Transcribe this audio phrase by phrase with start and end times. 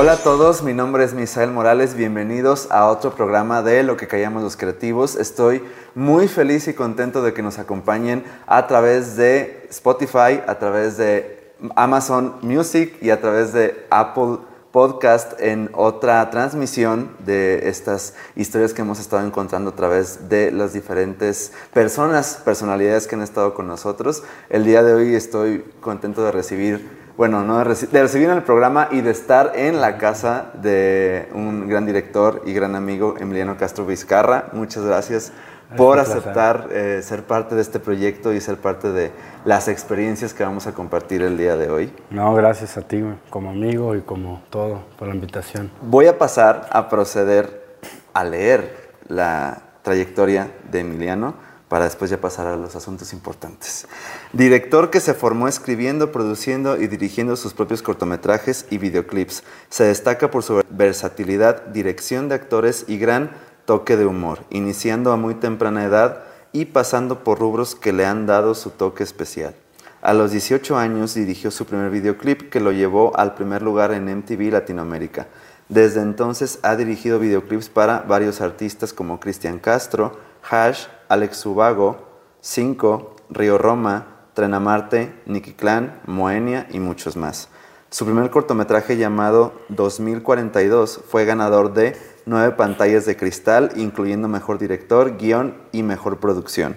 [0.00, 4.06] Hola a todos, mi nombre es Misael Morales, bienvenidos a otro programa de Lo que
[4.06, 5.16] callamos los creativos.
[5.16, 5.60] Estoy
[5.96, 11.52] muy feliz y contento de que nos acompañen a través de Spotify, a través de
[11.74, 14.38] Amazon Music y a través de Apple
[14.70, 20.74] Podcast en otra transmisión de estas historias que hemos estado encontrando a través de las
[20.74, 24.22] diferentes personas, personalidades que han estado con nosotros.
[24.48, 28.86] El día de hoy estoy contento de recibir bueno, no, de, recibir en el programa
[28.92, 33.84] y de estar en la casa de un gran director y gran amigo, Emiliano Castro
[33.84, 34.50] Vizcarra.
[34.52, 35.32] Muchas gracias
[35.76, 39.10] por aceptar eh, ser parte de este proyecto y ser parte de
[39.44, 41.92] las experiencias que vamos a compartir el día de hoy.
[42.10, 45.72] No, gracias a ti como amigo y como todo por la invitación.
[45.82, 47.80] Voy a pasar a proceder
[48.14, 53.86] a leer la trayectoria de Emiliano para después ya pasar a los asuntos importantes.
[54.32, 59.42] Director que se formó escribiendo, produciendo y dirigiendo sus propios cortometrajes y videoclips.
[59.68, 63.30] Se destaca por su versatilidad, dirección de actores y gran
[63.64, 68.26] toque de humor, iniciando a muy temprana edad y pasando por rubros que le han
[68.26, 69.54] dado su toque especial.
[70.00, 74.04] A los 18 años dirigió su primer videoclip que lo llevó al primer lugar en
[74.04, 75.26] MTV Latinoamérica.
[75.68, 82.06] Desde entonces ha dirigido videoclips para varios artistas como Cristian Castro, Hash, Alex Subago,
[82.40, 87.48] Cinco, Río Roma, Trenamarte, Nicky Clan, Moenia y muchos más.
[87.90, 95.16] Su primer cortometraje llamado 2042 fue ganador de nueve pantallas de cristal, incluyendo Mejor Director,
[95.16, 96.76] Guión y Mejor Producción.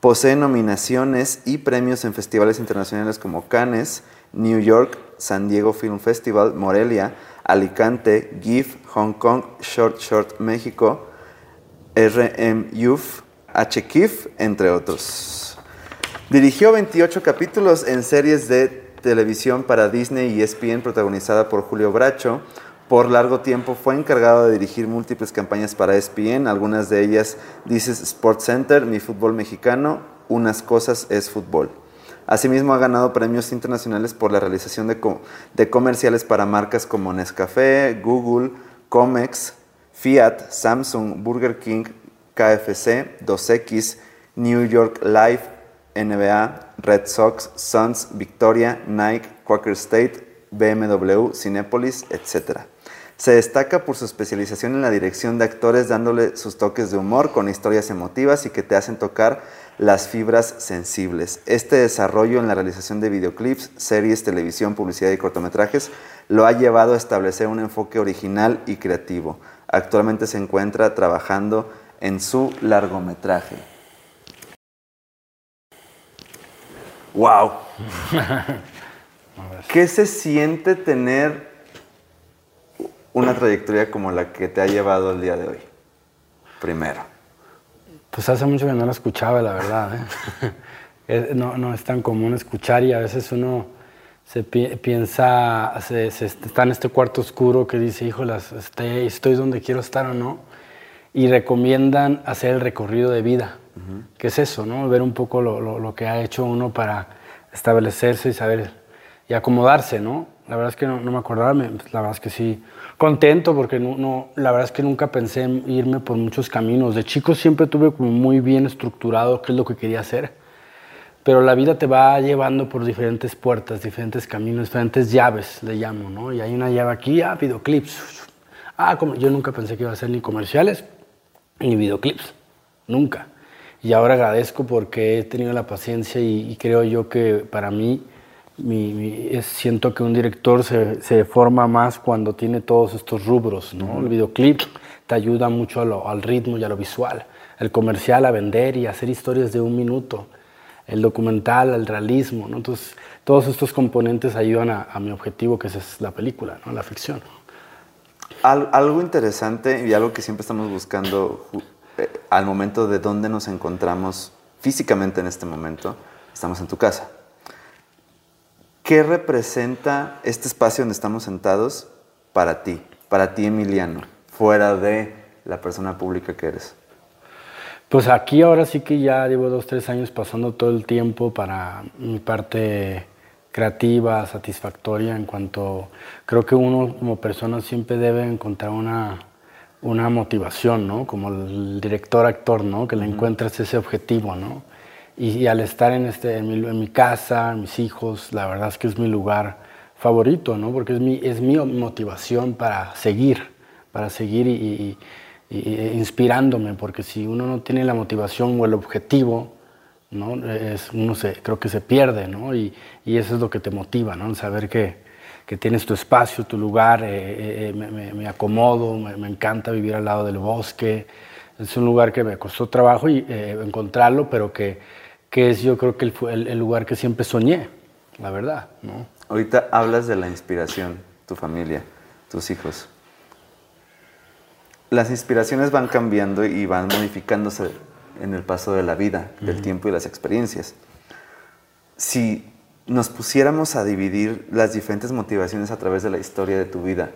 [0.00, 6.54] Posee nominaciones y premios en festivales internacionales como Cannes, New York, San Diego Film Festival,
[6.54, 11.06] Morelia, Alicante, GIF, Hong Kong, Short Short México,
[11.94, 13.22] RM Youth,
[13.54, 15.58] HKIF, entre otros.
[16.30, 18.68] Dirigió 28 capítulos en series de
[19.02, 22.40] televisión para Disney y ESPN protagonizada por Julio Bracho.
[22.88, 28.00] Por largo tiempo fue encargado de dirigir múltiples campañas para ESPN, algunas de ellas Dices
[28.00, 31.70] Sports Center, Mi Fútbol Mexicano, Unas Cosas es Fútbol.
[32.26, 34.98] Asimismo ha ganado premios internacionales por la realización de,
[35.54, 38.52] de comerciales para marcas como Nescafé, Google,
[38.88, 39.54] Comex,
[39.92, 41.84] Fiat, Samsung, Burger King,
[42.40, 43.98] KFC, 2X,
[44.36, 45.44] New York Life,
[45.94, 52.60] NBA, Red Sox, Suns, Victoria, Nike, Quaker State, BMW, Cinepolis, etc.
[53.18, 57.32] Se destaca por su especialización en la dirección de actores dándole sus toques de humor
[57.32, 59.42] con historias emotivas y que te hacen tocar
[59.76, 61.40] las fibras sensibles.
[61.44, 65.90] Este desarrollo en la realización de videoclips, series, televisión, publicidad y cortometrajes
[66.28, 69.38] lo ha llevado a establecer un enfoque original y creativo.
[69.68, 73.56] Actualmente se encuentra trabajando en su largometraje.
[77.14, 77.52] ¡Wow!
[79.68, 81.50] ¿Qué se siente tener
[83.12, 85.58] una trayectoria como la que te ha llevado el día de hoy?
[86.60, 87.02] Primero.
[88.10, 90.06] Pues hace mucho que no la escuchaba, la verdad.
[91.08, 91.32] ¿eh?
[91.34, 93.66] no, es tan común escuchar y a veces uno
[94.24, 99.80] se piensa, se, está en este cuarto oscuro que dice, híjolas, este, estoy donde quiero
[99.80, 100.49] estar o no
[101.12, 103.56] y recomiendan hacer el recorrido de vida,
[104.18, 104.88] que es eso, ¿no?
[104.88, 107.08] Ver un poco lo, que ha hecho uno para
[107.52, 108.70] establecerse y saber
[109.28, 110.26] y acomodarse, ¿no?
[110.48, 112.62] La verdad es que no, me acordaba, pues, la verdad es que sí,
[112.98, 116.96] contento porque no, la verdad es que nunca pensé en irme por muchos caminos.
[116.96, 120.32] De chico siempre tuve como muy bien estructurado qué es lo que quería hacer,
[121.22, 126.10] pero la vida te va llevando por diferentes puertas, diferentes caminos, diferentes llaves, le llamo,
[126.10, 126.32] ¿no?
[126.32, 128.26] Y hay una llave aquí, ah, videoclips.
[128.76, 130.84] Ah, como, yo nunca pensé que iba a hacer ni comerciales,
[131.60, 132.34] ni videoclips,
[132.86, 133.28] nunca.
[133.82, 138.02] Y ahora agradezco porque he tenido la paciencia y, creo yo que para mí
[139.42, 144.00] siento que un director se, se, forma más cuando tiene todos estos rubros, ¿no?
[144.00, 144.60] El videoclip
[145.06, 147.24] te ayuda mucho al ritmo y a lo visual.
[147.58, 150.26] El comercial a vender y hacer historias de un minuto.
[150.86, 152.58] El documental al realismo, ¿no?
[152.58, 156.72] Entonces, todos estos componentes ayudan a, a mi objetivo, que es la película, ¿no?
[156.72, 157.22] La ficción
[158.42, 161.46] algo interesante y algo que siempre estamos buscando
[161.98, 165.96] eh, al momento de dónde nos encontramos físicamente en este momento,
[166.32, 167.08] estamos en tu casa.
[168.82, 171.88] ¿Qué representa este espacio donde estamos sentados
[172.32, 175.14] para ti, para ti Emiliano, fuera de
[175.44, 176.74] la persona pública que eres?
[177.88, 181.82] Pues aquí ahora sí que ya llevo dos, tres años pasando todo el tiempo para
[181.98, 183.06] mi parte
[183.52, 185.88] creativa, satisfactoria en cuanto
[186.26, 189.18] creo que uno como persona siempre debe encontrar una,
[189.82, 191.06] una motivación, ¿no?
[191.06, 192.86] Como el director actor, ¿no?
[192.86, 194.62] Que le encuentres ese objetivo, ¿no?
[195.16, 198.98] Y, al estar en, este, en mi, casa, mis hijos, la verdad es que es
[198.98, 199.58] mi lugar
[199.96, 200.72] favorito, ¿no?
[200.72, 203.50] Porque es mi, es mi motivación para seguir,
[203.92, 204.96] para seguir y,
[205.50, 209.52] inspirándome, porque si uno no tiene la motivación o el objetivo,
[210.10, 210.44] ¿no?
[210.44, 212.54] Es, uno se, creo que se pierde, ¿no?
[212.54, 212.74] Y,
[213.06, 214.34] eso es lo que te motiva, ¿no?
[214.34, 214.96] Saber que,
[215.46, 220.04] que tienes tu espacio, tu lugar, eh, eh, eh, me, acomodo, me, encanta vivir al
[220.04, 221.06] lado del bosque.
[221.58, 224.78] Es un lugar que me costó trabajo y, encontrarlo, pero que,
[225.28, 227.68] que, es yo creo que el, el, lugar que siempre soñé,
[228.18, 228.68] la verdad.
[228.82, 229.06] ¿no?
[229.28, 231.82] Ahorita hablas de la inspiración, tu familia,
[232.30, 232.88] tus hijos.
[234.88, 237.70] Las inspiraciones van cambiando y van modificándose
[238.20, 240.74] en el paso de la vida, del tiempo y las experiencias.
[241.96, 242.44] Si
[242.86, 247.10] nos pusiéramos a dividir las diferentes motivaciones a través de la historia de tu vida,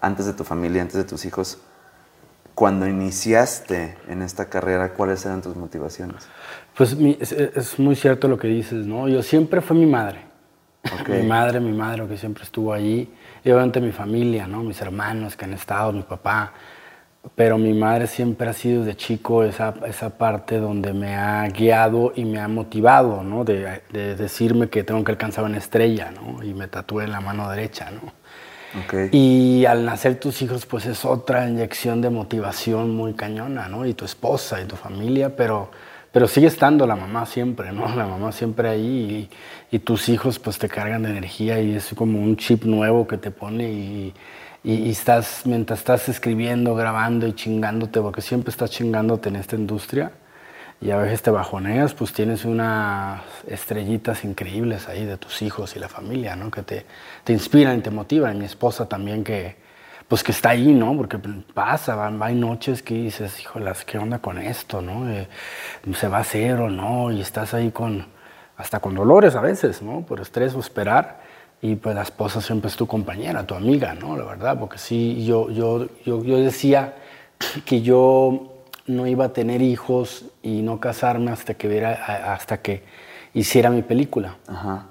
[0.00, 1.58] antes de tu familia, antes de tus hijos,
[2.54, 6.28] cuando iniciaste en esta carrera, ¿cuáles eran tus motivaciones?
[6.76, 9.08] Pues es, muy cierto lo que dices, ¿no?
[9.08, 10.20] Yo siempre fue mi madre.
[11.08, 13.10] Mi madre, mi madre que siempre estuvo allí.
[13.42, 14.62] Y obviamente mi familia, ¿no?
[14.62, 16.52] Mis hermanos que han estado, mi papá
[17.34, 22.12] pero mi madre siempre ha sido de chico esa, esa parte donde me ha guiado
[22.14, 23.44] y me ha motivado, ¿no?
[23.44, 26.42] De, de, decirme que tengo que alcanzar una estrella, ¿no?
[26.42, 28.12] Y me tatué en la mano derecha, ¿no?
[28.84, 29.08] Okay.
[29.12, 33.86] Y al nacer tus hijos, pues es otra inyección de motivación muy cañona, ¿no?
[33.86, 35.70] Y tu esposa y tu familia, pero,
[36.12, 37.88] pero sigue estando la mamá siempre, ¿no?
[37.96, 39.28] La mamá siempre ahí
[39.70, 43.06] y, y tus hijos pues te cargan de energía y es como un chip nuevo
[43.06, 44.14] que te pone y
[44.64, 50.12] y, estás, mientras estás escribiendo, grabando y chingándote, porque siempre estás chingándote en esta industria,
[50.80, 55.78] y a veces te bajoneas, pues tienes unas estrellitas increíbles ahí de tus hijos y
[55.78, 56.50] la familia, ¿no?
[56.50, 56.86] Que te,
[57.24, 58.38] te inspiran y te motivan.
[58.38, 59.56] Mi esposa también que,
[60.08, 60.94] pues que está ahí, ¿no?
[60.96, 61.18] Porque
[61.54, 65.08] pasa, van, hay noches que dices, híjolas, ¿qué onda con esto, no?
[65.10, 65.28] Eh,
[65.94, 67.10] ¿Se va a hacer o no?
[67.12, 68.06] Y estás ahí con,
[68.56, 70.02] hasta con dolores a veces, ¿no?
[70.02, 71.23] Por estrés o esperar
[71.64, 74.18] y pues la esposa siempre es tu compañera, tu amiga, ¿no?
[74.18, 76.92] La verdad, porque sí, yo, yo, yo, yo decía
[77.64, 78.52] que yo
[78.86, 82.82] no iba a tener hijos y no casarme hasta que, viera, hasta que
[83.32, 84.36] hiciera mi película.
[84.46, 84.88] Ajá.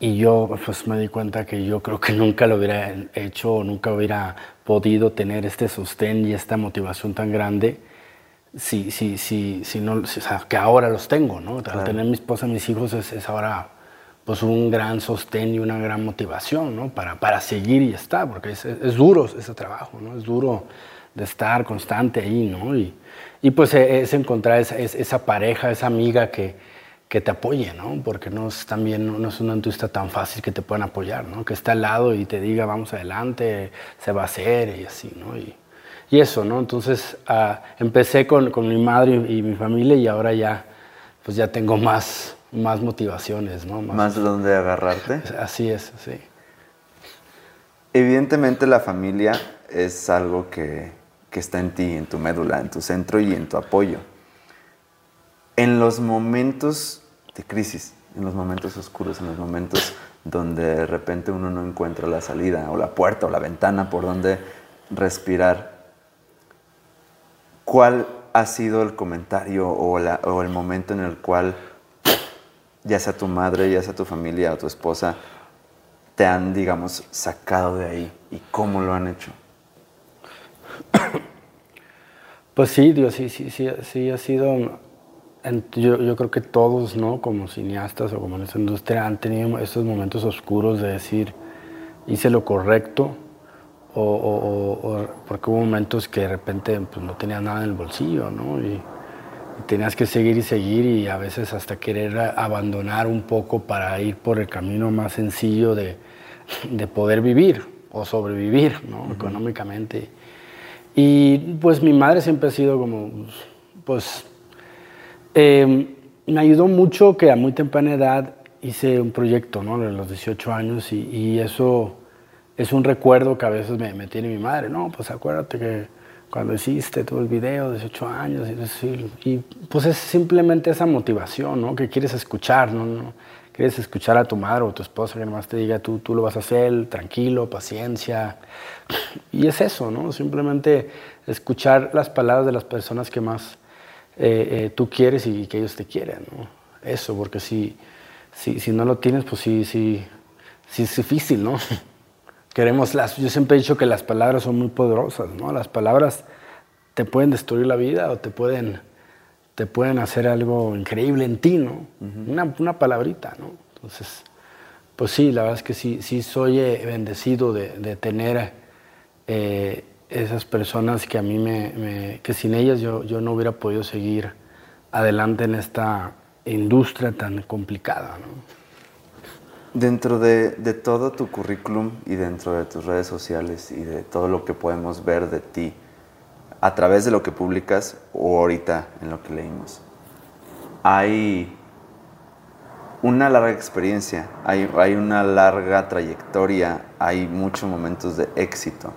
[0.00, 3.92] Y yo pues me di cuenta que yo creo que nunca lo hubiera hecho, nunca
[3.92, 4.34] hubiera
[4.64, 7.78] podido tener este sostén y esta motivación tan grande
[8.56, 11.58] si, si, si, si no, o sea, que ahora los tengo, ¿no?
[11.58, 13.81] Al tener mi esposa, mis hijos es, es ahora
[14.24, 16.90] pues un gran sostén y una gran motivación, ¿no?
[16.90, 20.16] Para, para seguir y estar, porque es, es, duro ese trabajo, ¿no?
[20.16, 20.64] Es duro
[21.14, 22.76] de estar constante ahí, ¿no?
[22.76, 22.94] Y,
[23.42, 26.54] y pues e, es encontrar esa, esa, pareja, esa amiga que,
[27.08, 28.00] que te apoye, ¿no?
[28.04, 31.44] Porque no es también no es una industria tan fácil que te puedan apoyar, ¿no?
[31.44, 35.12] Que esté al lado y te diga, vamos adelante, se va a hacer y así,
[35.16, 35.36] ¿no?
[35.36, 35.56] Y,
[36.10, 36.60] y eso, ¿no?
[36.60, 40.64] Entonces uh, empecé con, con, mi madre y, y mi familia y ahora ya,
[41.24, 43.80] pues ya tengo más más motivaciones, ¿no?
[43.82, 45.22] Más, de donde agarrarte.
[45.38, 46.20] Así es, sí.
[47.94, 49.32] Evidentemente la familia
[49.68, 50.92] es algo que,
[51.30, 53.98] que, está en ti, en tu médula, en tu centro y en tu apoyo.
[55.56, 57.02] En los momentos
[57.34, 59.94] de crisis, en los momentos oscuros, en los momentos
[60.24, 64.04] donde de repente uno no encuentra la salida o la puerta o la ventana por
[64.04, 64.38] donde
[64.90, 65.84] respirar,
[67.64, 71.54] ¿cuál ha sido el comentario o, la, o el momento en el cual
[72.84, 75.16] ya sea tu madre, ya sea tu familia o tu esposa,
[76.14, 79.32] te han, digamos, sacado de ahí y cómo lo han hecho?
[82.54, 84.78] Pues sí, Dios, sí, sí, sí, sí ha sido,
[85.72, 87.22] yo, yo, creo que todos, ¿no?
[87.22, 91.32] Como cineastas o como en esta industria han tenido estos momentos oscuros de decir,
[92.06, 93.16] hice lo correcto,
[93.94, 98.30] o, o, porque hubo momentos que de repente pues, no tenía nada en el bolsillo,
[98.30, 98.58] ¿no?
[99.66, 104.16] Tenías que seguir y seguir y a veces hasta querer abandonar un poco para ir
[104.16, 105.96] por el camino más sencillo de,
[106.70, 109.12] de poder vivir o sobrevivir ¿no?
[109.12, 110.08] económicamente.
[110.94, 113.26] Y pues mi madre siempre ha sido como,
[113.84, 114.26] pues,
[115.34, 115.88] em,
[116.26, 119.78] me ayudó mucho que a muy temprana edad hice un proyecto, ¿no?
[119.78, 121.96] De los 18 años y, y eso
[122.56, 125.86] es un recuerdo que a veces me, me tiene mi madre, no, pues acuérdate que
[126.32, 128.48] cuando hiciste todo el video, 18 años,
[128.82, 131.76] y, y, pues es simplemente esa motivación, ¿no?
[131.76, 133.12] Que quieres escuchar, ¿no?
[133.52, 136.22] Quieres escuchar a tu madre o tu esposa que nomás te diga, tú, tú lo
[136.22, 138.38] vas a hacer, tranquilo, paciencia.
[139.30, 140.10] Y es eso, ¿no?
[140.10, 140.90] Simplemente
[141.26, 143.58] escuchar las palabras de las personas que más
[144.16, 146.48] eh, eh, tú quieres y que ellos te quieren, ¿no?
[146.82, 147.76] Eso, porque si,
[148.32, 150.02] si, si no lo tienes, pues sí, sí,
[150.66, 151.58] sí es difícil, ¿no?
[152.54, 155.52] Queremos las, yo siempre he dicho que las palabras son muy poderosas, ¿no?
[155.52, 156.24] Las palabras
[156.94, 158.80] te pueden destruir la vida o te pueden,
[159.54, 161.86] te pueden hacer algo increíble en ti, ¿no?
[162.00, 163.52] una, una, palabrita, ¿no?
[163.74, 164.24] Entonces,
[164.96, 168.52] pues sí, la verdad es que sí, sí soy eh, bendecido de, tener
[169.26, 173.82] eh, esas personas que a mí me, que sin ellas yo, yo no hubiera podido
[173.82, 174.32] seguir
[174.90, 176.12] adelante en esta
[176.44, 178.18] industria tan complicada.
[179.74, 184.28] Dentro de, de, todo tu currículum y dentro de tus redes sociales y de todo
[184.28, 185.74] lo que podemos ver de ti
[186.60, 189.80] a través de lo que publicas o ahorita en lo que leímos,
[190.82, 191.56] hay
[193.02, 198.92] una larga experiencia, hay, hay una larga trayectoria, hay muchos momentos de éxito.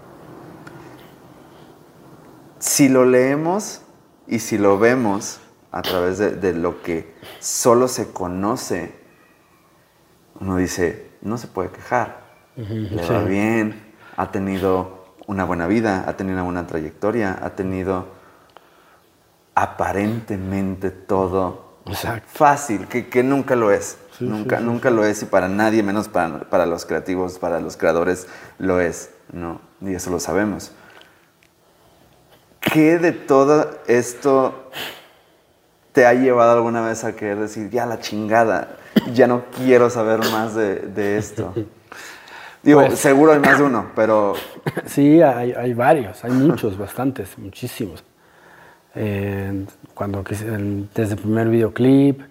[2.60, 3.82] Si lo leemos
[4.27, 5.39] y si lo vemos
[5.72, 8.94] a través de, lo que solo se conoce,
[10.39, 12.22] uno dice, no se puede quejar,
[12.56, 18.08] le va bien, ha tenido una buena vida, ha tenido una buena trayectoria, ha tenido
[19.56, 21.65] aparentemente todo
[22.25, 23.98] fácil, que, nunca lo es.
[24.20, 28.27] nunca, nunca lo es y para nadie, menos para, para, los creativos, para los creadores,
[28.58, 29.12] lo es.
[29.32, 29.62] ¿no?
[29.82, 30.72] Y eso lo sabemos.
[32.60, 34.72] ¿Qué de todo esto
[35.96, 38.75] te ha llevado alguna vez a querer decir, ya la chingada,
[39.14, 41.54] ya no quiero saber más de, esto?
[42.64, 44.34] Digo, pues seguro hay más de uno, pero...
[44.86, 48.04] Sí, hay, hay varios, hay muchos, bastantes, muchísimos.
[48.94, 52.22] Eh, cuando desde el primer videoclip,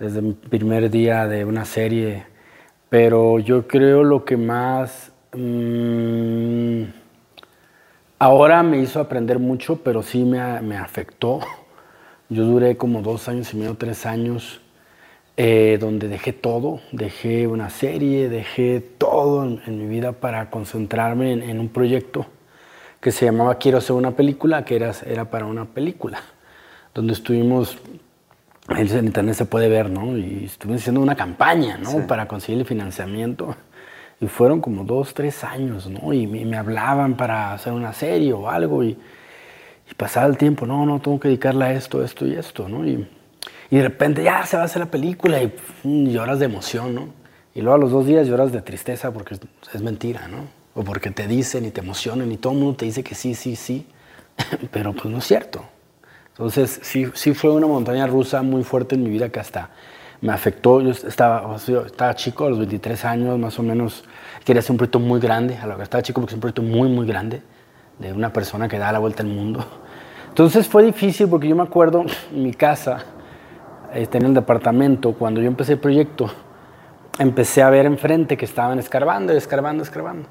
[0.00, 2.26] desde el primer día de una serie,
[2.88, 6.82] pero yo creo lo que más mm,
[8.18, 11.40] ahora me hizo aprender mucho, pero sí me, me, afectó.
[12.28, 14.60] Yo duré como dos años y medio, tres años,
[15.36, 21.60] eh, donde dejé todo, dejé una serie, dejé todo en, mi vida para concentrarme en
[21.60, 22.26] un proyecto
[23.00, 26.20] que se llamaba Quiero hacer una película, que era, era para una película,
[26.94, 27.78] donde estuvimos,
[28.68, 30.16] en internet se puede ver, ¿no?
[30.16, 32.06] Y estuvimos haciendo una campaña, ¿no?
[32.06, 33.56] Para conseguir el financiamiento.
[34.20, 36.12] Y fueron como dos, tres años, ¿no?
[36.12, 38.98] Y me, hablaban para hacer una serie o algo y,
[39.90, 42.86] y, pasaba el tiempo, no, no, tengo que dedicarle a esto, esto y esto, ¿no?
[42.86, 43.08] Y,
[43.70, 45.52] y de repente ya se va a hacer la película y
[46.12, 47.08] lloras de emoción, ¿no?
[47.54, 49.36] Y luego a los dos días lloras de tristeza porque
[49.72, 50.58] es mentira, ¿no?
[50.78, 53.34] o porque te dicen y te emocionan y todo el mundo te dice que sí,
[53.34, 53.84] sí, sí,
[54.70, 55.64] pero pues no es cierto.
[56.30, 59.70] Entonces sí, sí fue una montaña rusa muy fuerte en mi vida que hasta
[60.20, 60.80] me afectó.
[60.80, 64.04] Yo estaba, estaba chico, a los 23 años más o menos,
[64.44, 66.62] quería hacer un proyecto muy grande, a lo que estaba chico porque es un proyecto
[66.62, 67.42] muy, muy grande,
[67.98, 69.64] de una persona que da la vuelta al mundo.
[70.28, 72.98] Entonces fue difícil porque yo me acuerdo en mi casa,
[73.92, 76.30] eh, tenía el departamento, cuando yo empecé el proyecto,
[77.18, 80.28] empecé a ver enfrente que estaban escarbando, escarbando, escarbando.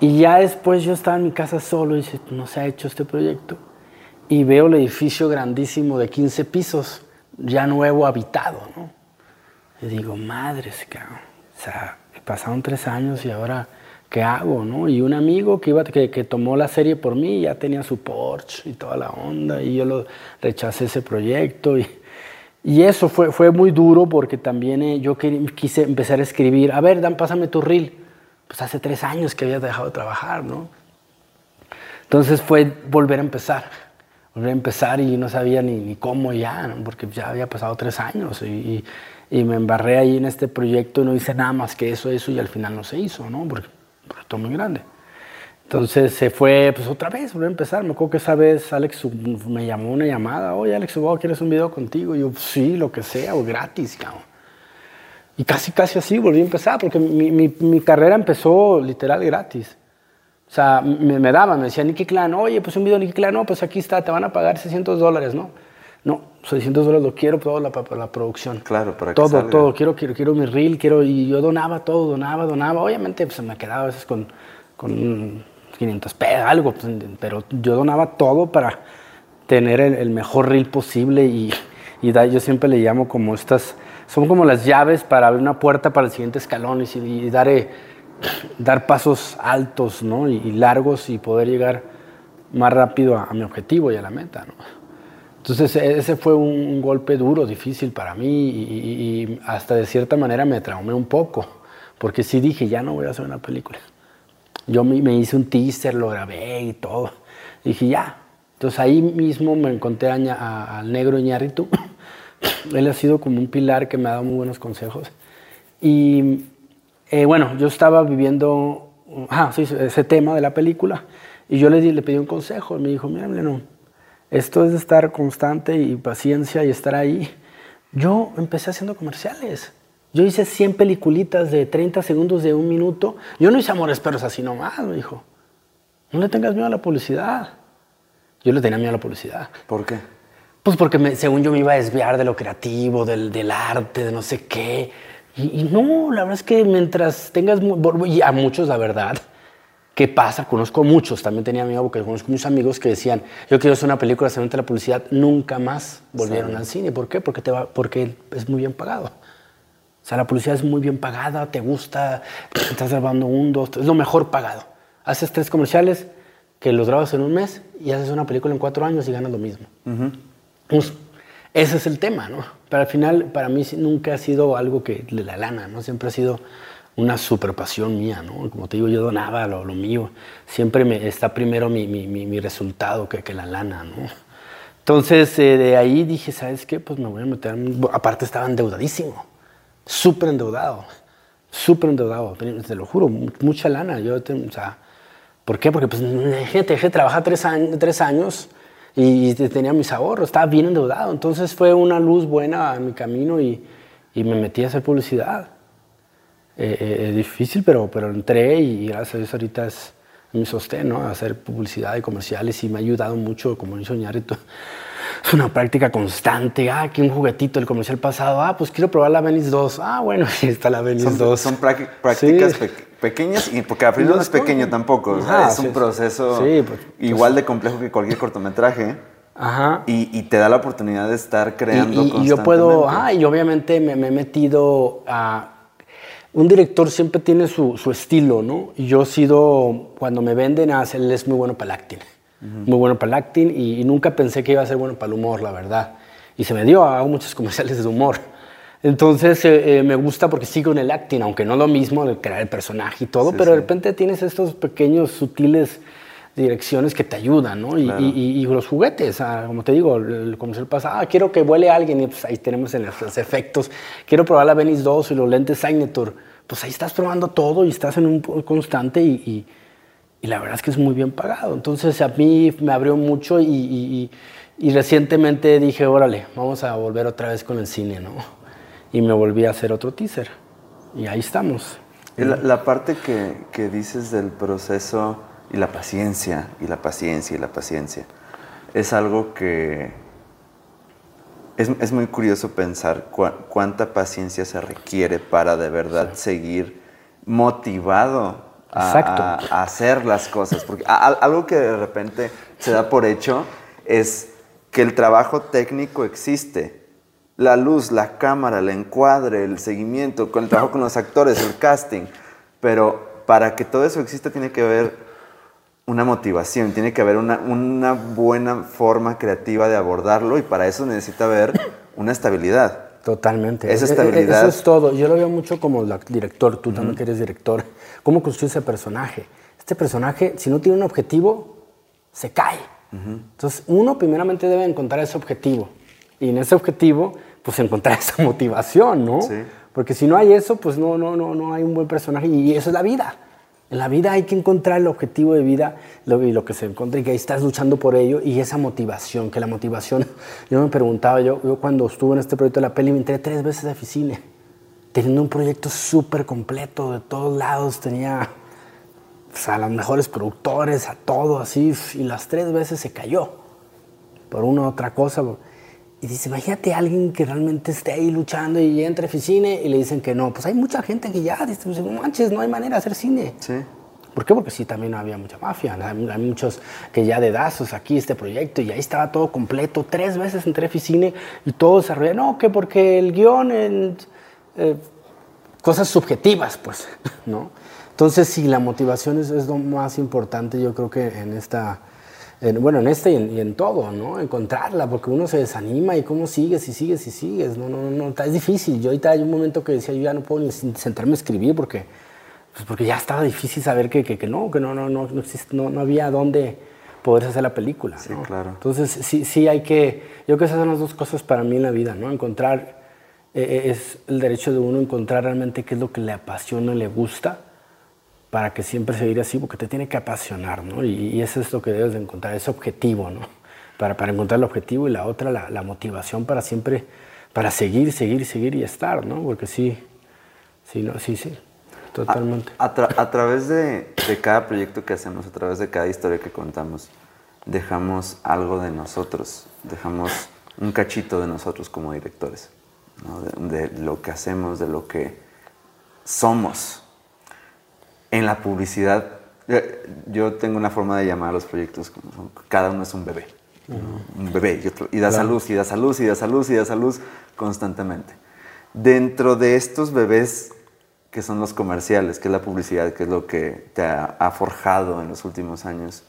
[0.00, 2.88] Y ya después yo estaba en mi casa solo y dice, no se ha hecho
[2.88, 3.56] este proyecto.
[4.28, 8.90] Y veo el edificio grandísimo de 15 pisos, ya nuevo, habitado, ¿no?
[9.82, 11.18] Y digo, madres, cabrón.
[11.56, 13.68] O sea, pasaron tres años y ahora,
[14.14, 14.88] ¿qué hago, no?
[14.88, 17.98] Y un amigo que, iba, que, que tomó la serie por mí ya tenía su
[17.98, 20.06] Porsche y toda la onda y yo lo
[20.40, 21.84] rechacé ese proyecto y...
[22.66, 26.80] Y eso fue, fue muy duro porque también eh, yo quise empezar a escribir, a
[26.80, 27.92] ver, Dan, pásame tu reel
[28.48, 30.68] pues hace tres años que había dejado de trabajar, ¿no?
[32.04, 33.64] Entonces fue volver a empezar,
[34.34, 36.82] volver a empezar y no sabía ni, ni cómo ya, ¿no?
[36.84, 38.82] porque ya había pasado tres años y,
[39.30, 42.30] y, me embarré ahí en este proyecto y no hice nada más que eso, eso
[42.30, 43.46] y al final no se hizo, ¿no?
[43.46, 43.68] Porque
[44.08, 44.82] proyecto muy grande.
[45.64, 47.82] Entonces se fue, pues otra vez, volver a empezar.
[47.82, 49.04] Me acuerdo que esa vez Alex
[49.48, 52.14] me llamó una llamada, oye Alex, ¿quieres un video contigo?
[52.14, 54.22] Y yo, sí, lo que sea, o gratis, cabrón.
[55.36, 59.76] Y casi, casi así volví a empezar, porque mi, mi, carrera empezó literal gratis.
[60.46, 63.34] O sea, me, me daban, me decían Nicky Clan, oye, pues un video Nicky Clan,
[63.34, 65.50] no, pues aquí está, te van a pagar 600 dólares, ¿no?
[66.04, 68.58] No, 600 dólares lo quiero todo la, la producción.
[68.58, 72.10] Claro, para que Todo, todo, quiero, quiero, quiero mi reel, quiero, y yo donaba todo,
[72.10, 72.82] donaba, donaba.
[72.82, 74.26] Obviamente, pues me quedaba a veces con,
[74.76, 75.42] con
[75.78, 76.86] 500 pesos, algo, pues,
[77.18, 78.80] pero yo donaba todo para
[79.46, 81.52] tener el, el mejor reel posible y,
[82.02, 85.58] y da, yo siempre le llamo como estas son como las llaves para abrir una
[85.58, 87.70] puerta para el siguiente escalón y, dar, eh,
[88.58, 90.28] dar pasos altos ¿no?
[90.28, 91.82] y, largos y poder llegar
[92.52, 94.44] más rápido a, mi objetivo y a la meta.
[94.46, 94.54] ¿no?
[95.44, 100.46] Entonces e, ese fue un, golpe duro, difícil para mí y, hasta de cierta manera
[100.46, 101.44] me traumé un poco,
[101.98, 103.78] porque sí dije, ya no voy a hacer una película.
[104.66, 107.10] Yo me, me hice un teaser, lo grabé y todo.
[107.62, 108.16] Dije, ya.
[108.54, 111.68] Entonces ahí mismo me encontré al negro Iñárritu
[112.74, 115.12] él ha sido como un pilar que me ha dado muy buenos consejos.
[115.82, 116.44] Y
[117.10, 118.92] eh, bueno, yo estaba viviendo
[119.28, 121.04] ah, sí, ese tema de la película
[121.50, 122.78] y yo le, le pedí un consejo.
[122.78, 123.73] Me dijo, mira, no,
[124.36, 127.34] esto es estar constante y paciencia y estar ahí.
[127.92, 129.72] Yo empecé haciendo comerciales.
[130.12, 133.16] Yo hice 100 peliculitas de 30 segundos de un minuto.
[133.38, 135.22] Yo no hice Amores Perros así nomás, me dijo.
[136.12, 137.50] No le tengas miedo a la publicidad.
[138.44, 139.48] Yo le tenía miedo a la publicidad.
[139.66, 139.96] ¿Por qué?
[140.62, 144.04] Pues porque me- según yo me iba a desviar de lo creativo, del, del arte,
[144.04, 144.92] de no sé qué.
[145.36, 147.60] Y, y no, la verdad es que mientras tengas,
[148.06, 149.16] y a muchos la verdad,
[149.94, 150.46] ¿qué pasa?
[150.46, 153.98] Conozco muchos, también tenía miedo porque conozco muchos amigos que decían, yo quiero hacer una
[153.98, 156.92] película solamente la publicidad, nunca más volvieron al cine.
[156.92, 157.20] ¿Por qué?
[157.20, 159.06] Porque, te va, porque es muy bien pagado.
[159.06, 162.22] O sea, la publicidad es muy bien pagada, te gusta,
[162.70, 164.64] estás grabando un, dos, tres, es lo mejor pagado.
[165.04, 166.06] Haces tres comerciales
[166.58, 169.32] que los grabas en un mes y haces una película en cuatro años y ganas
[169.32, 169.66] lo mismo.
[170.66, 170.92] Pues,
[171.54, 172.44] ese es el tema, ¿no?
[172.68, 175.82] Pero al final, para mí nunca ha sido algo que la lana, ¿no?
[175.82, 176.40] Siempre ha sido
[176.96, 178.48] una super pasión mía, ¿no?
[178.50, 180.10] Como te digo, yo donaba lo, mío.
[180.46, 181.86] Siempre me, está primero mi,
[182.40, 184.08] resultado que, la lana, ¿no?
[184.78, 186.78] Entonces, eh, de ahí dije, ¿sabes qué?
[186.78, 187.56] Pues me voy a meter...
[187.92, 189.24] Aparte estaba endeudadísimo,
[189.86, 190.84] súper endeudado,
[191.50, 192.36] súper endeudado,
[192.66, 193.98] te lo juro, mu- mucha lana.
[194.00, 194.16] Yo,
[195.44, 195.72] ¿por qué?
[195.72, 198.48] Porque pues, dejé, dejé de trabajar tres años,
[198.96, 201.10] y tenía mis ahorros, estaba bien endeudado.
[201.12, 203.64] Entonces fue una luz buena en mi camino y,
[204.14, 205.48] y me metí a hacer publicidad.
[206.56, 209.92] Eh, eh, es difícil, pero, pero entré y gracias a Dios ahorita es
[210.32, 211.06] mi sostén, ¿no?
[211.06, 214.36] Hacer publicidad y comerciales y me ha ayudado mucho, como dice Ñarrito.
[215.24, 216.70] Es una práctica constante.
[216.70, 218.40] Ah, que un juguetito, el comercial pasado.
[218.42, 219.78] Ah, pues quiero probar la Venice 2.
[219.82, 221.40] Ah, bueno, ahí está la Venice Son, 2.
[221.40, 222.58] son prácti- prácticas Sí.
[222.58, 222.70] pe-
[223.00, 225.16] pequeñas y porque final no es pequeño tampoco.
[225.16, 228.96] Ajá, es un sí, proceso sí, pues, igual de complejo que cualquier cortometraje
[229.34, 229.82] Ajá.
[229.86, 233.06] y, y te da la oportunidad de estar creando Y, y- y yo puedo, constantemente.
[233.06, 235.50] ah, y obviamente me, me he metido a...
[236.34, 238.72] Un director siempre tiene su, su estilo, ¿no?
[238.76, 241.98] Y yo he sido, cuando me venden, a él es muy bueno para el acting.
[242.40, 245.06] Muy bueno para el acting y, y nunca pensé que iba a ser bueno para
[245.06, 245.94] el humor, la verdad.
[246.36, 248.16] Y se me dio, hago muchos comerciales de humor.
[248.82, 252.18] Entonces eh, eh, me gusta porque sigo en el acting, aunque no lo mismo, de
[252.18, 255.80] crear el personaje y todo, Sí, pero de repente tienes estos pequeños, sutiles
[256.36, 257.78] direcciones que te ayudan, ¿no?
[257.78, 258.00] Y, Claro.
[258.00, 261.30] y- y- y los juguetes, ah, como te digo, el el comercial pasa, ah, quiero
[261.30, 263.70] que vuele alguien, y pues ahí tenemos en los, los efectos.
[264.06, 266.12] Quiero probar la Venice 2 y los lentes Signature.
[266.46, 269.46] Pues ahí estás probando todo y estás en un constante y,
[270.22, 271.54] la verdad es que es muy bien pagado.
[271.54, 274.10] Entonces a mí me abrió mucho y,
[274.72, 278.10] recientemente dije, órale, vamos a volver otra vez con el cine, ¿no?
[278.92, 280.28] Y me volví a hacer otro teaser.
[280.96, 281.78] Y ahí estamos.
[282.16, 285.18] La, la parte que, que dices del proceso
[285.54, 288.04] y la paciencia, y la paciencia, y la paciencia,
[288.74, 289.92] es algo que
[291.56, 296.82] es, es muy curioso pensar cuánta paciencia se requiere para de verdad seguir
[297.24, 299.22] motivado a, Exacto.
[299.22, 300.64] a- a hacer las cosas.
[300.64, 303.44] Porque a- a- algo que de repente se da por hecho
[303.84, 304.30] es
[304.72, 306.82] que el trabajo técnico existe.
[307.36, 311.56] La luz, la cámara, el encuadre, el seguimiento, con el trabajo con los actores, el
[311.58, 312.06] casting.
[312.60, 315.03] Pero para que todo eso exista tiene que haber
[315.86, 320.86] una motivación, tiene que haber una, una buena forma creativa de abordarlo y para eso
[320.86, 321.52] necesita haber
[321.96, 322.80] una estabilidad.
[323.04, 323.70] Totalmente.
[323.70, 324.38] Esa E- e- estabilidad.
[324.40, 324.92] Eso es todo.
[324.94, 327.62] Yo lo veo mucho como la- director, tú también que eres director.
[328.02, 329.26] ¿Cómo construye ese personaje?
[329.58, 331.56] Este personaje, si no tiene un objetivo,
[332.12, 332.58] se cae.
[332.92, 335.68] Entonces, uno primeramente debe encontrar ese objetivo.
[336.20, 339.20] Y en ese objetivo, pues encontrar esa motivación, ¿no?
[339.20, 339.34] Sí.
[339.72, 342.28] Porque si no hay eso, pues no, no, no, no hay un buen personaje.
[342.28, 343.16] Y eso es la vida.
[343.70, 346.66] En la vida hay que encontrar el objetivo de vida lo, y lo que se
[346.66, 350.06] encuentra y que ahí estás luchando por ello y esa motivación, que la motivación,
[350.50, 353.42] yo me preguntaba, yo, cuando estuve en este proyecto de la peli me entré tres
[353.42, 354.20] veces de oficina,
[354.92, 358.30] teniendo un proyecto súper completo de todos lados, tenía
[359.30, 363.32] pues, a los mejores productores, a todo así, y las tres veces se cayó
[364.28, 365.22] por una u otra cosa.
[366.04, 369.70] Y dice, imagínate a alguien que realmente esté ahí luchando y entra a cine y
[369.70, 370.34] le dicen que no.
[370.34, 372.94] Pues hay mucha gente que ya dice, pues, no manches, no hay manera de hacer
[372.94, 373.32] cine.
[373.38, 373.54] Sí.
[374.12, 374.34] ¿Por qué?
[374.34, 375.78] Porque sí, también había mucha mafia.
[375.80, 376.60] Hay, hay muchos
[376.92, 379.86] que ya de dazos aquí este proyecto y ahí estaba todo completo.
[379.88, 381.14] Tres veces entré a cine
[381.46, 382.16] y todo desarrollado.
[382.16, 383.96] No, que porque el guion, en,
[384.58, 384.76] eh,
[385.62, 386.86] cosas subjetivas, pues,
[387.24, 387.48] ¿no?
[387.92, 391.80] Entonces, sí, la motivación es, es lo más importante, yo creo que en esta,
[392.48, 394.20] en- bueno, en este y en, y en todo, ¿no?
[394.20, 398.14] Encontrarla, porque uno se desanima y cómo sigues y sigues y sigues, no, no, no,
[398.22, 398.80] es difícil.
[398.80, 401.54] Yo ahorita hay un momento que decía, yo ya no puedo ni sentarme a escribir
[401.54, 401.84] porque,
[402.52, 405.20] pues porque ya estaba difícil saber que, que, que no, que no, no, no, no,
[405.20, 406.56] existe, no, no había dónde
[407.02, 408.22] poder hacer la película, Sí, ¿no?
[408.22, 408.50] claro.
[408.50, 411.56] Entonces, sí, sí hay que, yo creo que esas son las dos cosas para mí
[411.56, 412.10] en la vida, ¿no?
[412.10, 412.82] Encontrar,
[413.34, 416.88] eh, es el derecho de uno encontrar realmente qué es lo que le apasiona le
[416.88, 417.40] gusta
[418.34, 420.82] para que siempre seguir así, porque te tiene que apasionar, ¿no?
[420.82, 423.20] Y, eso es lo que debes de encontrar, ese objetivo, ¿no?
[423.78, 426.84] Para, para encontrar el objetivo y la otra, la, motivación para siempre,
[427.32, 429.22] para seguir, seguir, seguir y estar, ¿no?
[429.22, 429.78] Porque sí,
[430.64, 431.38] Sí, no, sí, sí,
[431.92, 432.50] totalmente.
[432.58, 436.88] A, través de, de, cada proyecto que hacemos, a través de cada historia que contamos,
[437.46, 440.10] dejamos algo de nosotros, dejamos
[440.58, 442.50] un cachito de nosotros como directores,
[443.06, 443.20] ¿no?
[443.48, 445.20] de lo que hacemos, de lo que
[446.02, 446.83] somos.
[448.14, 449.08] En la publicidad,
[449.48, 453.04] eh, yo tengo una forma de llamar a los proyectos como cada uno es un
[453.04, 453.26] bebé.
[453.66, 456.64] Un bebé y, otro, y da salud, y da salud, y da salud, y da
[456.64, 456.94] salud
[457.34, 458.14] constantemente.
[458.72, 460.52] Dentro de estos bebés
[461.10, 464.30] que son los comerciales, que es la publicidad, que es lo que te ha, ha
[464.30, 466.04] forjado en los últimos años,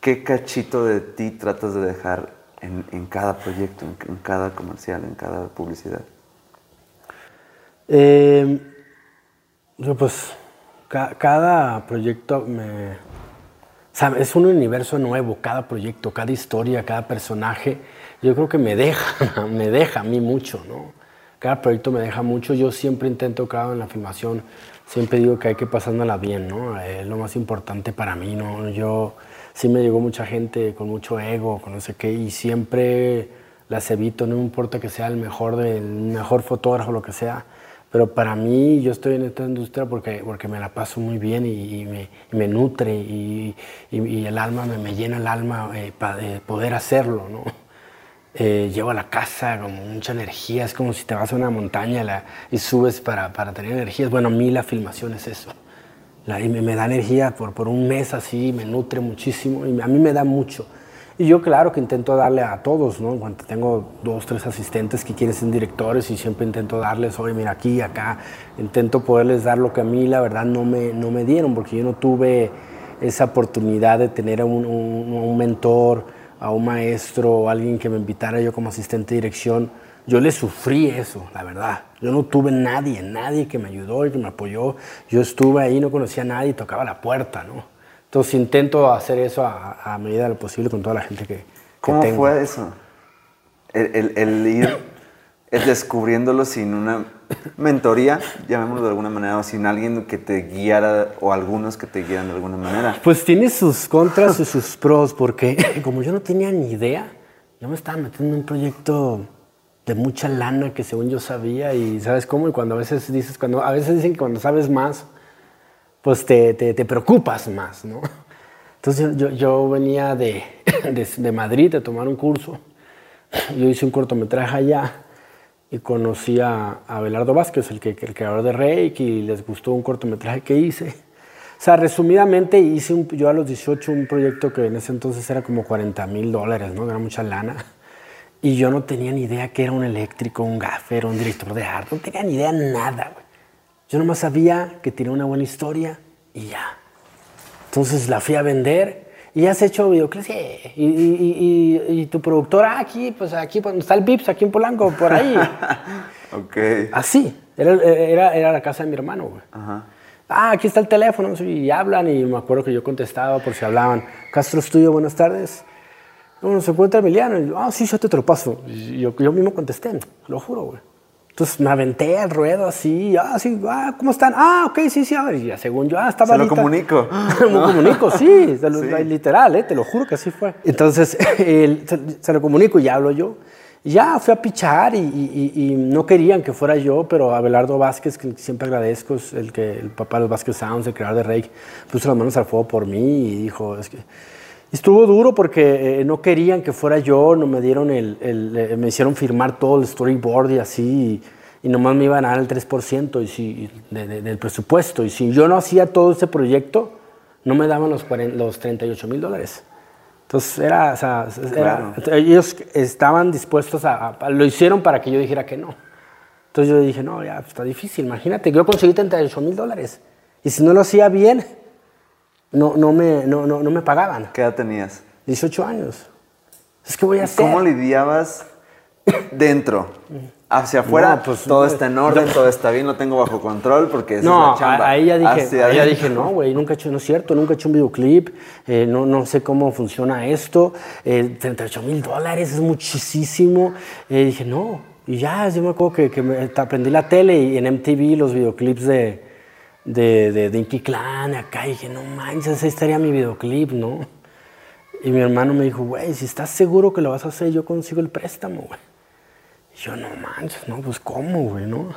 [0.00, 2.32] ¿qué cachito de ti tratas de dejar
[2.62, 6.00] en, en cada proyecto, en, en, cada comercial, en cada publicidad?
[7.86, 8.58] Eh,
[9.98, 10.32] pues
[10.96, 12.96] ca cada proyecto me,
[13.92, 17.78] sabe, es un universo nuevo, cada proyecto, cada historia, cada personaje.
[18.22, 20.92] Yo creo que me deja, me deja a mí mucho, ¿no?
[21.38, 22.54] Cada proyecto me deja mucho.
[22.54, 24.42] Yo siempre intento, claro, en la filmación,
[24.86, 26.80] siempre digo que hay que pasándola bien, ¿no?
[26.80, 28.70] Es lo más importante para mí, ¿no?
[28.70, 29.16] Yo
[29.52, 33.28] sí me llegó mucha gente con mucho ego, con no sé qué, y siempre
[33.68, 37.44] las evito, no importa que sea el mejor, del mejor fotógrafo, lo que sea
[37.96, 41.46] pero para mí, yo estoy en esta industria porque, porque me la paso muy bien
[41.46, 43.54] y, y, me, y me, nutre y,
[43.90, 47.44] y, el alma me, me, llena el alma eh, para poder hacerlo, ¿no?
[48.34, 51.48] Eh, llevo a la casa como mucha energía, es como si te vas a una
[51.48, 54.10] montaña la, y subes para, para, tener energías.
[54.10, 55.54] Bueno, a mí la filmación es eso.
[56.26, 59.80] La, y me, me, da energía por, por un mes así, me nutre muchísimo y
[59.80, 60.66] a mí me da mucho.
[61.18, 63.16] Y yo claro que intento darle a todos, ¿no?
[63.16, 67.52] Cuando tengo dos, tres asistentes que quieren ser directores y siempre intento darles, oye, mira
[67.52, 68.18] aquí, acá,
[68.58, 71.78] intento poderles dar lo que a mí la verdad no me, no me dieron, porque
[71.78, 72.50] yo no tuve
[73.00, 76.04] esa oportunidad de tener a un, un, un mentor,
[76.38, 79.70] a un maestro o alguien que me invitara yo como asistente de dirección.
[80.06, 81.80] Yo le sufrí eso, la verdad.
[82.02, 84.76] Yo no tuve nadie, nadie que me ayudó y que me apoyó.
[85.08, 87.75] Yo estuve ahí, no conocía a nadie, tocaba la puerta, ¿no?
[88.16, 91.34] Entonces intento hacer eso a, a, medida de lo posible con toda la gente que,
[91.34, 91.44] que
[91.82, 92.16] ¿Cómo tengo.
[92.16, 92.72] fue eso?
[93.74, 94.78] El, el, el ir
[95.50, 97.04] el descubriéndolo sin una
[97.58, 102.04] mentoría, llamémoslo de alguna manera, o sin alguien que te guiara o algunos que te
[102.04, 102.98] guían de alguna manera.
[103.04, 107.12] Pues tiene sus contras y sus pros, porque como yo no tenía ni idea,
[107.60, 109.26] yo me estaba metiendo en un proyecto
[109.84, 113.36] de mucha lana que según yo sabía y sabes cómo y cuando a veces dices
[113.36, 115.04] cuando a veces dicen que cuando sabes más
[116.06, 118.00] pues te, te, te, preocupas más, ¿no?
[118.76, 120.40] Entonces yo, yo venía de,
[120.84, 122.60] de, de, Madrid a tomar un curso,
[123.58, 124.92] yo hice un cortometraje allá
[125.68, 129.72] y conocí a, a Belardo Vázquez, el, que, el creador de Reiki, y les gustó
[129.72, 130.90] un cortometraje que hice.
[130.90, 135.28] O sea, resumidamente hice un, yo a los 18 un proyecto que en ese entonces
[135.28, 136.88] era como 40 mil dólares, ¿no?
[136.88, 137.56] Era mucha lana.
[138.42, 141.64] Y yo no tenía ni idea que era un eléctrico, un gaffer, un director de
[141.64, 143.25] arte, no tenía ni idea nada, güey.
[143.88, 146.00] Yo nomás sabía que tenía una buena historia
[146.34, 146.76] y ya.
[147.66, 150.30] Entonces la fui a vender y has hecho videoclips.
[150.30, 150.32] Y,
[150.82, 154.90] y, y, y, tu productora aquí, pues aquí, pues, está el Vips, aquí en Polanco,
[154.92, 155.36] por ahí.
[156.32, 156.56] ok.
[156.90, 157.36] Así.
[157.56, 159.42] Era, era, era, la casa de mi hermano, güey.
[159.52, 159.84] Ajá.
[160.28, 161.34] Ah, aquí está el teléfono.
[161.44, 164.04] Y hablan y me acuerdo que yo contestaba por si hablaban.
[164.32, 165.64] Castro Estudio, buenas tardes.
[166.40, 167.38] Bueno, se encuentra Emiliano.
[167.38, 168.62] Y yo, ah, sí, yo te, te lo paso.
[168.66, 170.80] Y yo, yo mismo contesté, lo juro, güey.
[171.36, 174.32] Entonces me aventé al ruedo así, ah, sí, ah, ¿cómo están?
[174.34, 177.06] Ah, ok, sí, sí, a ver, y ya, según yo, ah, estaba Se lo comunico.
[177.40, 180.54] me lo comunico, sí, se lo, sí, literal, eh, te lo juro que así fue.
[180.64, 183.36] Entonces, se, se, lo comunico y hablo yo.
[183.84, 187.76] Y ya fui a pichar y, y, y, no querían que fuera yo, pero Abelardo
[187.76, 191.18] Vázquez, que siempre agradezco, es el, que, el papá de los Vázquez Sounds, el creador
[191.18, 191.50] de Rey,
[191.92, 193.98] puso las manos al fuego por mí y dijo, es que...
[194.76, 198.76] Estuvo duro porque eh, no querían que fuera yo, no me dieron el, el eh,
[198.76, 200.82] me hicieron firmar todo el storyboard y así,
[201.62, 205.02] y, y nomás me iban a dar el 3% y si, de, de, del presupuesto.
[205.02, 206.92] Y si yo no hacía todo ese proyecto,
[207.44, 209.64] no me daban los, 40, los 38 mil dólares.
[210.24, 211.94] Entonces, era, o sea, era, claro.
[212.12, 215.74] ellos estaban dispuestos a, a, lo hicieron para que yo dijera que no.
[216.48, 220.02] Entonces yo dije, no, ya está difícil, imagínate, yo conseguí 38 mil dólares.
[220.44, 221.46] Y si no lo hacía bien,
[222.52, 224.30] no, no, me, no, no, no, me pagaban.
[224.32, 225.02] ¿Qué edad tenías?
[225.26, 226.06] 18 años.
[226.86, 227.44] Es que voy a hacer.
[227.44, 228.46] ¿Cómo lidiabas
[229.30, 229.88] dentro?
[230.48, 233.18] Hacia afuera, no, pues, todo no, está en orden, no, todo está bien, lo tengo
[233.18, 234.88] bajo control porque esa no, es la chamba.
[234.88, 237.52] ahí ya dije, ahí ya dije, no, güey, nunca he hecho, no es cierto, nunca
[237.52, 238.28] he hecho un videoclip,
[238.68, 240.72] eh, no, no sé cómo funciona esto,
[241.04, 243.74] eh, 38 mil dólares es muchísimo.
[244.08, 247.58] Eh, dije, no, y ya, yo me acuerdo que, que me, aprendí la tele y
[247.58, 249.25] en MTV los videoclips de,
[249.86, 254.00] de, de, de Inky Clan acá y dije, no manches, ese estaría mi videoclip, ¿no?
[255.02, 257.64] Y mi hermano me dijo, güey, si estás seguro que lo vas a hacer, yo
[257.64, 258.80] consigo el préstamo, güey.
[259.74, 261.94] Y yo, no manches, no, pues cómo, güey, ¿no?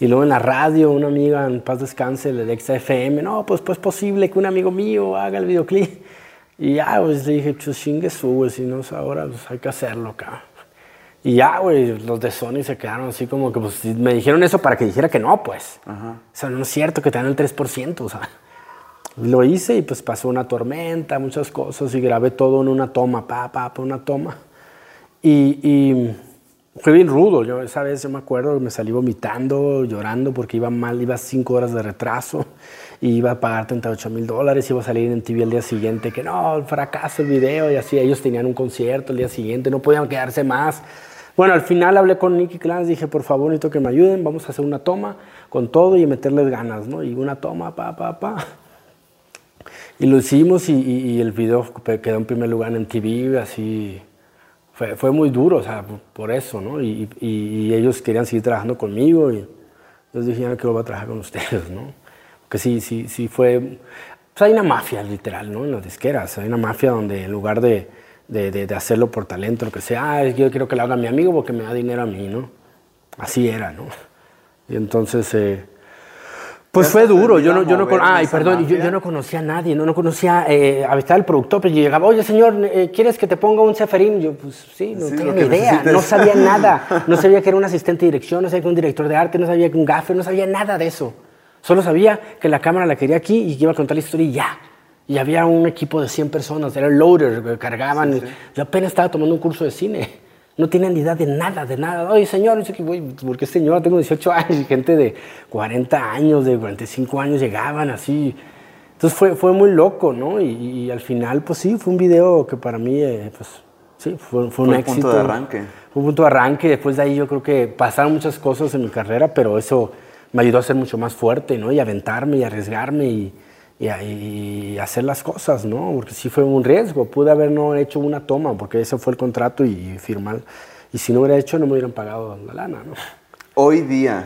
[0.00, 3.60] Y luego en la radio, una amiga en paz descanse, el de FM, no, pues
[3.60, 6.02] pues posible que un amigo mío haga el videoclip.
[6.58, 9.58] Y ya, pues le dije, pues chingue su, güey, si no es ahora, pues hay
[9.58, 10.44] que hacerlo, acá.
[11.26, 14.58] Y ya, güey, los de Sony se quedaron así como que, pues me dijeron eso
[14.58, 15.80] para que dijera que no, pues.
[15.84, 18.20] O sea, no es cierto que te dan el 3%, o sea.
[19.20, 23.26] Lo hice y pues pasó una tormenta, muchas cosas y grabé todo en una toma,
[23.26, 24.36] pa, pa, pa, una toma.
[25.20, 26.16] Y, y
[26.76, 27.42] fue bien rudo.
[27.42, 31.54] Yo esa vez yo me acuerdo, me salí vomitando, llorando porque iba mal, iba cinco
[31.54, 32.46] horas de retraso
[33.00, 36.12] y iba a pagar 38 mil dólares, iba a salir en TV el día siguiente,
[36.12, 37.98] que no, fracaso el video y así.
[37.98, 40.84] Ellos tenían un concierto el día siguiente, no podían quedarse más.
[41.36, 44.46] Bueno, al final hablé con Nicky Clans, dije, por favor, necesito que me ayuden, vamos
[44.46, 45.16] a hacer una toma
[45.50, 47.02] con todo y meterles ganas, ¿no?
[47.02, 48.46] Y una toma, pa, pa, pa.
[49.98, 51.72] Y lo hicimos y, el video
[52.02, 54.00] quedó en primer lugar en TV, así.
[54.72, 56.80] Fue, fue muy duro, o sea, por eso, ¿no?
[56.82, 59.46] Y, y, ellos querían seguir trabajando conmigo y
[60.12, 61.92] yo dije, ya no quiero trabajar con ustedes, ¿no?
[62.42, 63.78] Porque sí, sí, sí fue...
[64.34, 65.64] Pues hay una mafia, literal, ¿no?
[65.64, 66.36] En las disqueras.
[66.38, 67.88] Hay una mafia donde en lugar de,
[68.28, 71.06] de, de, hacerlo por talento, lo que sea, ah, yo quiero que lo haga mi
[71.06, 72.50] amigo porque me da dinero a mí, ¿no?
[73.18, 73.86] Así era, ¿no?
[74.68, 75.32] Y entonces...
[75.34, 75.64] Eh,
[76.76, 79.74] pues fue duro, yo no, yo no, ay, perdón, yo, yo, no conocía a nadie,
[79.74, 83.26] no, no conocía, eh, estaba el productor, pero yo llegaba, oye señor, eh, ¿quieres que
[83.26, 84.20] te ponga un ceferín?
[84.20, 87.64] Yo, pues sí, no tenía ni idea, no sabía nada, no sabía que era un
[87.64, 89.86] asistente de dirección, no sabía que era un director de arte, no sabía que un
[89.86, 91.14] gaffer, no sabía nada de eso.
[91.62, 94.26] Solo sabía que la cámara la quería aquí y que iba a contar la historia
[94.26, 94.58] y ya.
[95.08, 98.20] Y había un equipo de 100 personas, era el loader, cargaban,
[98.54, 101.76] yo apenas estaba tomando un curso de cine no tienen ni idea de nada, de
[101.76, 102.10] nada.
[102.10, 102.62] Oye, señor,
[103.24, 103.82] ¿por qué señor?
[103.82, 105.14] Tengo 18 años y gente de
[105.50, 108.34] 40 años, de 45 años llegaban así.
[108.94, 110.40] Entonces fue, fue muy loco, ¿no?
[110.40, 113.50] Y, al final, pues sí, fue un video que para mí, eh, pues
[113.98, 115.02] sí, fue, fue un éxito.
[115.02, 115.62] punto de arranque.
[115.92, 116.68] Fue un punto de arranque.
[116.70, 119.92] Después de ahí yo creo que pasaron muchas cosas en mi carrera, pero eso
[120.32, 121.70] me ayudó a ser mucho más fuerte, ¿no?
[121.70, 123.32] Y aventarme y arriesgarme y
[123.78, 125.92] y, hacer las cosas, ¿no?
[125.94, 127.06] Porque sí fue un riesgo.
[127.06, 130.40] Pude haber no hecho una toma, porque ese fue el contrato y firmar.
[130.92, 132.94] Y si no hubiera hecho, no me hubieran pagado la lana, ¿no?
[133.54, 134.24] Hoy día,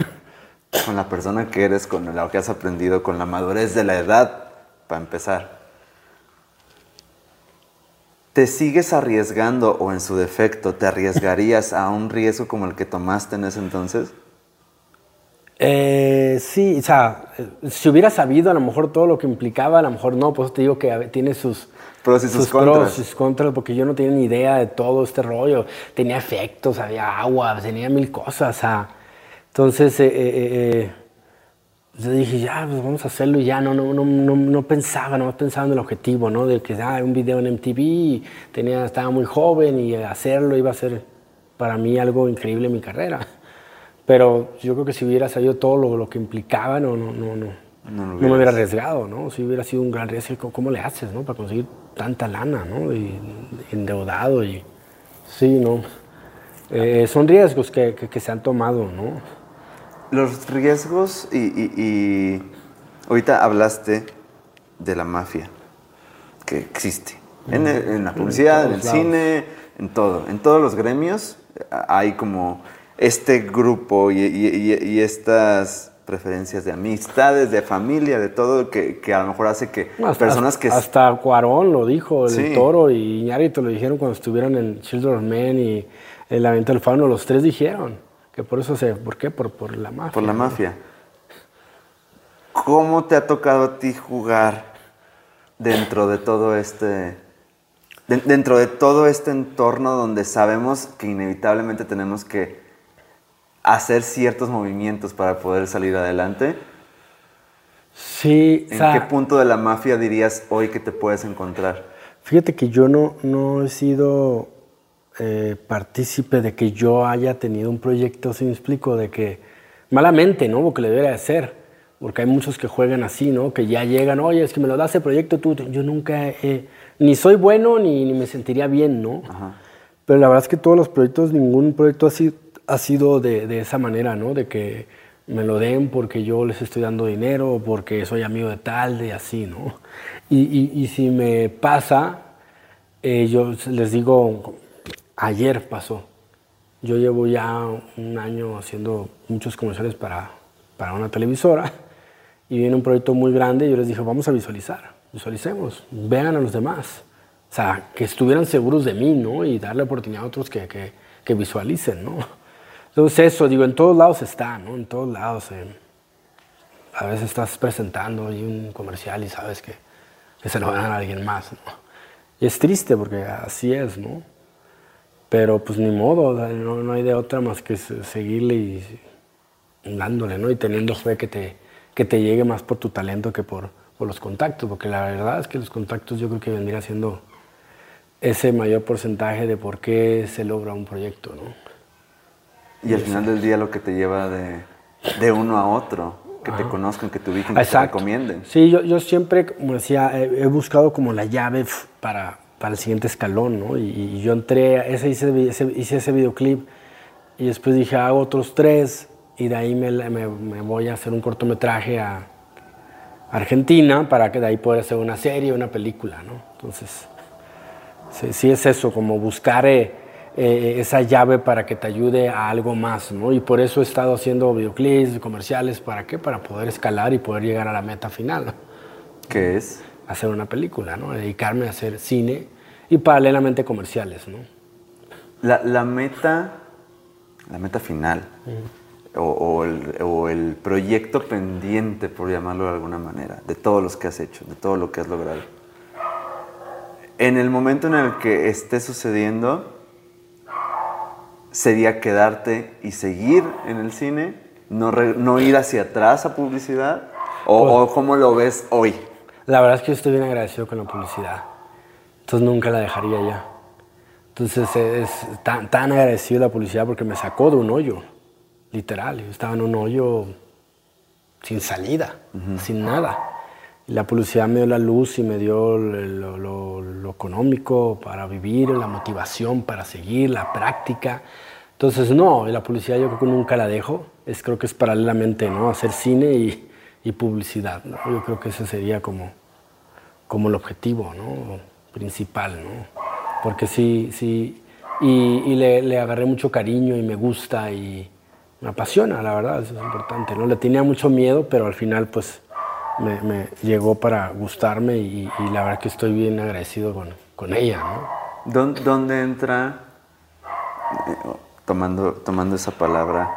[0.84, 3.98] con la persona que eres, con lo que has aprendido, con la madurez de la
[3.98, 4.48] edad,
[4.86, 5.60] para empezar,
[8.32, 12.84] ¿te sigues arriesgando o en su defecto te arriesgarías a un riesgo como el que
[12.84, 14.12] tomaste en ese entonces?
[15.62, 17.34] Eh, sí, o sea,
[17.68, 20.54] si hubiera sabido a lo mejor todo lo que implicaba, a lo mejor no, pues
[20.54, 21.68] te digo que tiene sus
[22.02, 22.92] pros y sus, contras.
[22.92, 25.66] sus contras, porque yo no tenía ni idea de todo este rollo.
[25.92, 28.56] Tenía efectos, había agua, tenía mil cosas.
[28.56, 28.88] O sea,
[29.48, 30.90] entonces, eh, eh,
[31.98, 35.18] yo dije, ya, pues vamos a hacerlo y ya, no, no, no, no, no pensaba,
[35.18, 36.46] no pensaba en el objetivo, ¿no?
[36.46, 40.74] De que, ah, un video en MTV, tenía, estaba muy joven y hacerlo iba a
[40.74, 41.04] ser
[41.58, 43.26] para mí algo increíble en mi carrera.
[44.10, 47.46] Pero yo creo que si hubiera salido todo lo, que implicaba, no, no, no, no,
[47.88, 49.30] no, me hubiera arriesgado, ¿no?
[49.30, 51.22] Si hubiera sido un gran riesgo, ¿cómo le haces, no?
[51.22, 52.92] Para conseguir tanta lana, ¿no?
[52.92, 53.14] Y,
[53.70, 54.64] endeudado y...
[55.28, 55.82] Sí, ¿no?
[56.70, 59.20] Eh, son riesgos que, que, se han tomado, ¿no?
[60.10, 62.42] Los riesgos y, y,
[63.08, 64.06] ahorita hablaste
[64.80, 65.50] de la mafia
[66.44, 67.12] que existe.
[67.48, 69.44] En, en la publicidad, en, en el cine,
[69.78, 70.24] en todo.
[70.28, 71.36] En todos los gremios
[71.70, 72.60] hay como
[73.00, 79.46] este grupo y, estas preferencias de amistades, de familia, de todo, que, a lo mejor
[79.46, 79.86] hace que
[80.18, 80.68] personas que...
[80.68, 85.22] Hasta Cuarón lo dijo, el Toro y Iñárritu lo dijeron cuando estuvieron en Children of
[85.22, 85.86] Men y
[86.28, 87.96] el Lamento del Fauno, los tres dijeron
[88.32, 88.94] que por eso se...
[88.94, 89.30] ¿Por qué?
[89.30, 90.12] Por, por la mafia.
[90.12, 90.76] Por la mafia.
[92.52, 94.74] ¿Cómo te ha tocado a ti jugar
[95.58, 97.16] dentro de todo este...
[98.08, 102.68] dentro de todo este entorno donde sabemos que inevitablemente tenemos que
[103.62, 106.56] hacer ciertos movimientos para poder salir adelante.
[107.94, 108.66] Sí.
[108.70, 111.84] ¿En qué punto de la mafia dirías hoy que te puedes encontrar?
[112.22, 114.48] Fíjate que yo no, no he sido
[115.18, 119.40] eh, partícipe de que yo haya tenido un proyecto, si me explico, de que
[119.90, 120.62] malamente, ¿no?
[120.62, 121.58] Porque le debería hacer.
[121.98, 123.52] Porque hay muchos que juegan así, ¿no?
[123.52, 125.54] Que ya llegan, oye, es que me lo das el proyecto tú.
[125.54, 126.32] Yo nunca,
[126.98, 129.22] ni soy bueno ni, ni, me sentiría bien, ¿no?
[130.06, 132.32] Pero la verdad es que todos los proyectos, ningún proyecto así
[132.70, 134.32] ha sido de, de, esa manera, ¿no?
[134.32, 134.86] De que
[135.26, 139.12] me lo den porque yo les estoy dando dinero, porque soy amigo de tal, de
[139.12, 139.74] así, ¿no?
[140.28, 142.18] Y, y, si me pasa,
[143.02, 144.54] eh, yo les digo,
[145.16, 146.04] ayer pasó.
[146.82, 150.30] Yo llevo ya un año haciendo muchos comerciales para,
[150.76, 151.72] para una televisora
[152.48, 156.36] y viene un proyecto muy grande y yo les dije, vamos a visualizar, visualicemos, vean
[156.36, 157.02] a los demás.
[157.50, 159.44] O sea, que estuvieran seguros de mí, ¿no?
[159.44, 160.92] Y darle oportunidad a otros que, que,
[161.24, 162.39] que visualicen, ¿no?
[163.00, 164.74] Entonces eso, digo, en todos lados está, ¿no?
[164.74, 165.50] En todos lados.
[165.52, 165.64] eh.
[166.92, 169.72] A veces estás presentando ahí un comercial y sabes que,
[170.46, 171.58] se lo van a dar a alguien más, ¿no?
[172.40, 174.22] Y es triste porque así es, ¿no?
[175.28, 179.00] Pero pues ni modo, no, no hay de otra más que se- seguirle y
[179.84, 180.50] dándole, ¿no?
[180.50, 181.56] Y teniendo fe que te,
[181.94, 185.40] que te llegue más por tu talento que por, por los contactos, porque la verdad
[185.40, 187.22] es que los contactos yo creo que vendría siendo
[188.20, 191.69] ese mayor porcentaje de por qué se logra un proyecto, ¿no?
[192.82, 194.60] Y al final del día lo que te lleva de,
[195.20, 196.14] de uno a otro,
[196.44, 198.42] que te conozcan, que te ubiquen, que te recomienden.
[198.46, 201.66] Sí, yo, yo siempre, como decía, he, he buscado como la llave
[202.00, 203.76] para, para el siguiente escalón, ¿no?
[203.76, 206.66] Y, y yo entré, ese, hice, ese- hice ese videoclip
[207.38, 211.12] y después dije, hago otros tres y de ahí me, me- me voy a hacer
[211.12, 212.26] un cortometraje a
[213.30, 216.42] Argentina para que de ahí pueda hacer una serie, una película, ¿no?
[216.56, 217.06] Entonces,
[218.10, 219.92] sí, sí es eso, como buscar eh,
[220.36, 223.32] eh, esa llave para que te ayude a algo más, ¿no?
[223.32, 226.18] Y por eso he estado haciendo videoclips, comerciales, ¿para qué?
[226.18, 228.54] Para poder escalar y poder llegar a la meta final.
[229.28, 229.82] ¿Qué es?
[230.10, 231.12] hacer una película, ¿no?
[231.12, 232.48] Dedicarme a hacer cine
[232.88, 234.38] y paralelamente comerciales, ¿no?
[235.42, 236.54] La, la meta,
[237.48, 238.24] la meta final,
[239.14, 243.96] o, o el, o el proyecto pendiente, por llamarlo de alguna manera, de todos los
[243.96, 245.40] que has hecho, de todo lo que has logrado.
[247.18, 249.79] En el momento en el que esté sucediendo,
[251.50, 254.34] sería quedarte y seguir en el cine,
[254.68, 257.02] no, re- no ir hacia atrás a publicidad,
[257.46, 258.94] o, o cómo lo ves hoy.
[259.46, 261.42] La verdad es que yo estoy bien agradecido con la publicidad.
[262.20, 263.44] Entonces nunca la dejaría ya.
[264.28, 265.10] Entonces es
[265.42, 268.02] tan, tan agradecido la publicidad porque me sacó de un hoyo,
[268.70, 269.18] literal.
[269.20, 270.26] Yo estaba en un hoyo
[271.42, 272.14] sin salida,
[272.58, 273.18] sin nada.
[273.90, 279.62] La publicidad me dio la luz y me dio lo, económico para vivir, la motivación
[279.62, 281.22] para seguir, la práctica.
[281.72, 284.06] Entonces, no, la publicidad yo creo que nunca la dejo.
[284.26, 285.70] Es, creo que es paralelamente, ¿no?
[285.70, 286.32] Hacer cine
[287.02, 287.82] y, publicidad.
[288.06, 289.32] Yo creo que ese sería como,
[290.28, 291.58] como el objetivo, ¿no?
[291.92, 292.86] Principal, ¿no?
[293.42, 294.62] Porque sí, sí,
[295.00, 298.08] y, y le, le agarré mucho cariño y me gusta y
[298.60, 300.46] me apasiona, la verdad, eso es importante, ¿no?
[300.46, 302.40] Le tenía mucho miedo, pero al final, pues,
[303.00, 307.54] me, me llegó para gustarme y, y la verdad que estoy bien agradecido con, con
[307.54, 308.52] ella, ¿no?
[308.52, 309.80] ¿Dón- ¿Dónde entra,
[311.08, 311.16] eh,
[311.64, 313.30] tomando, tomando esa palabra,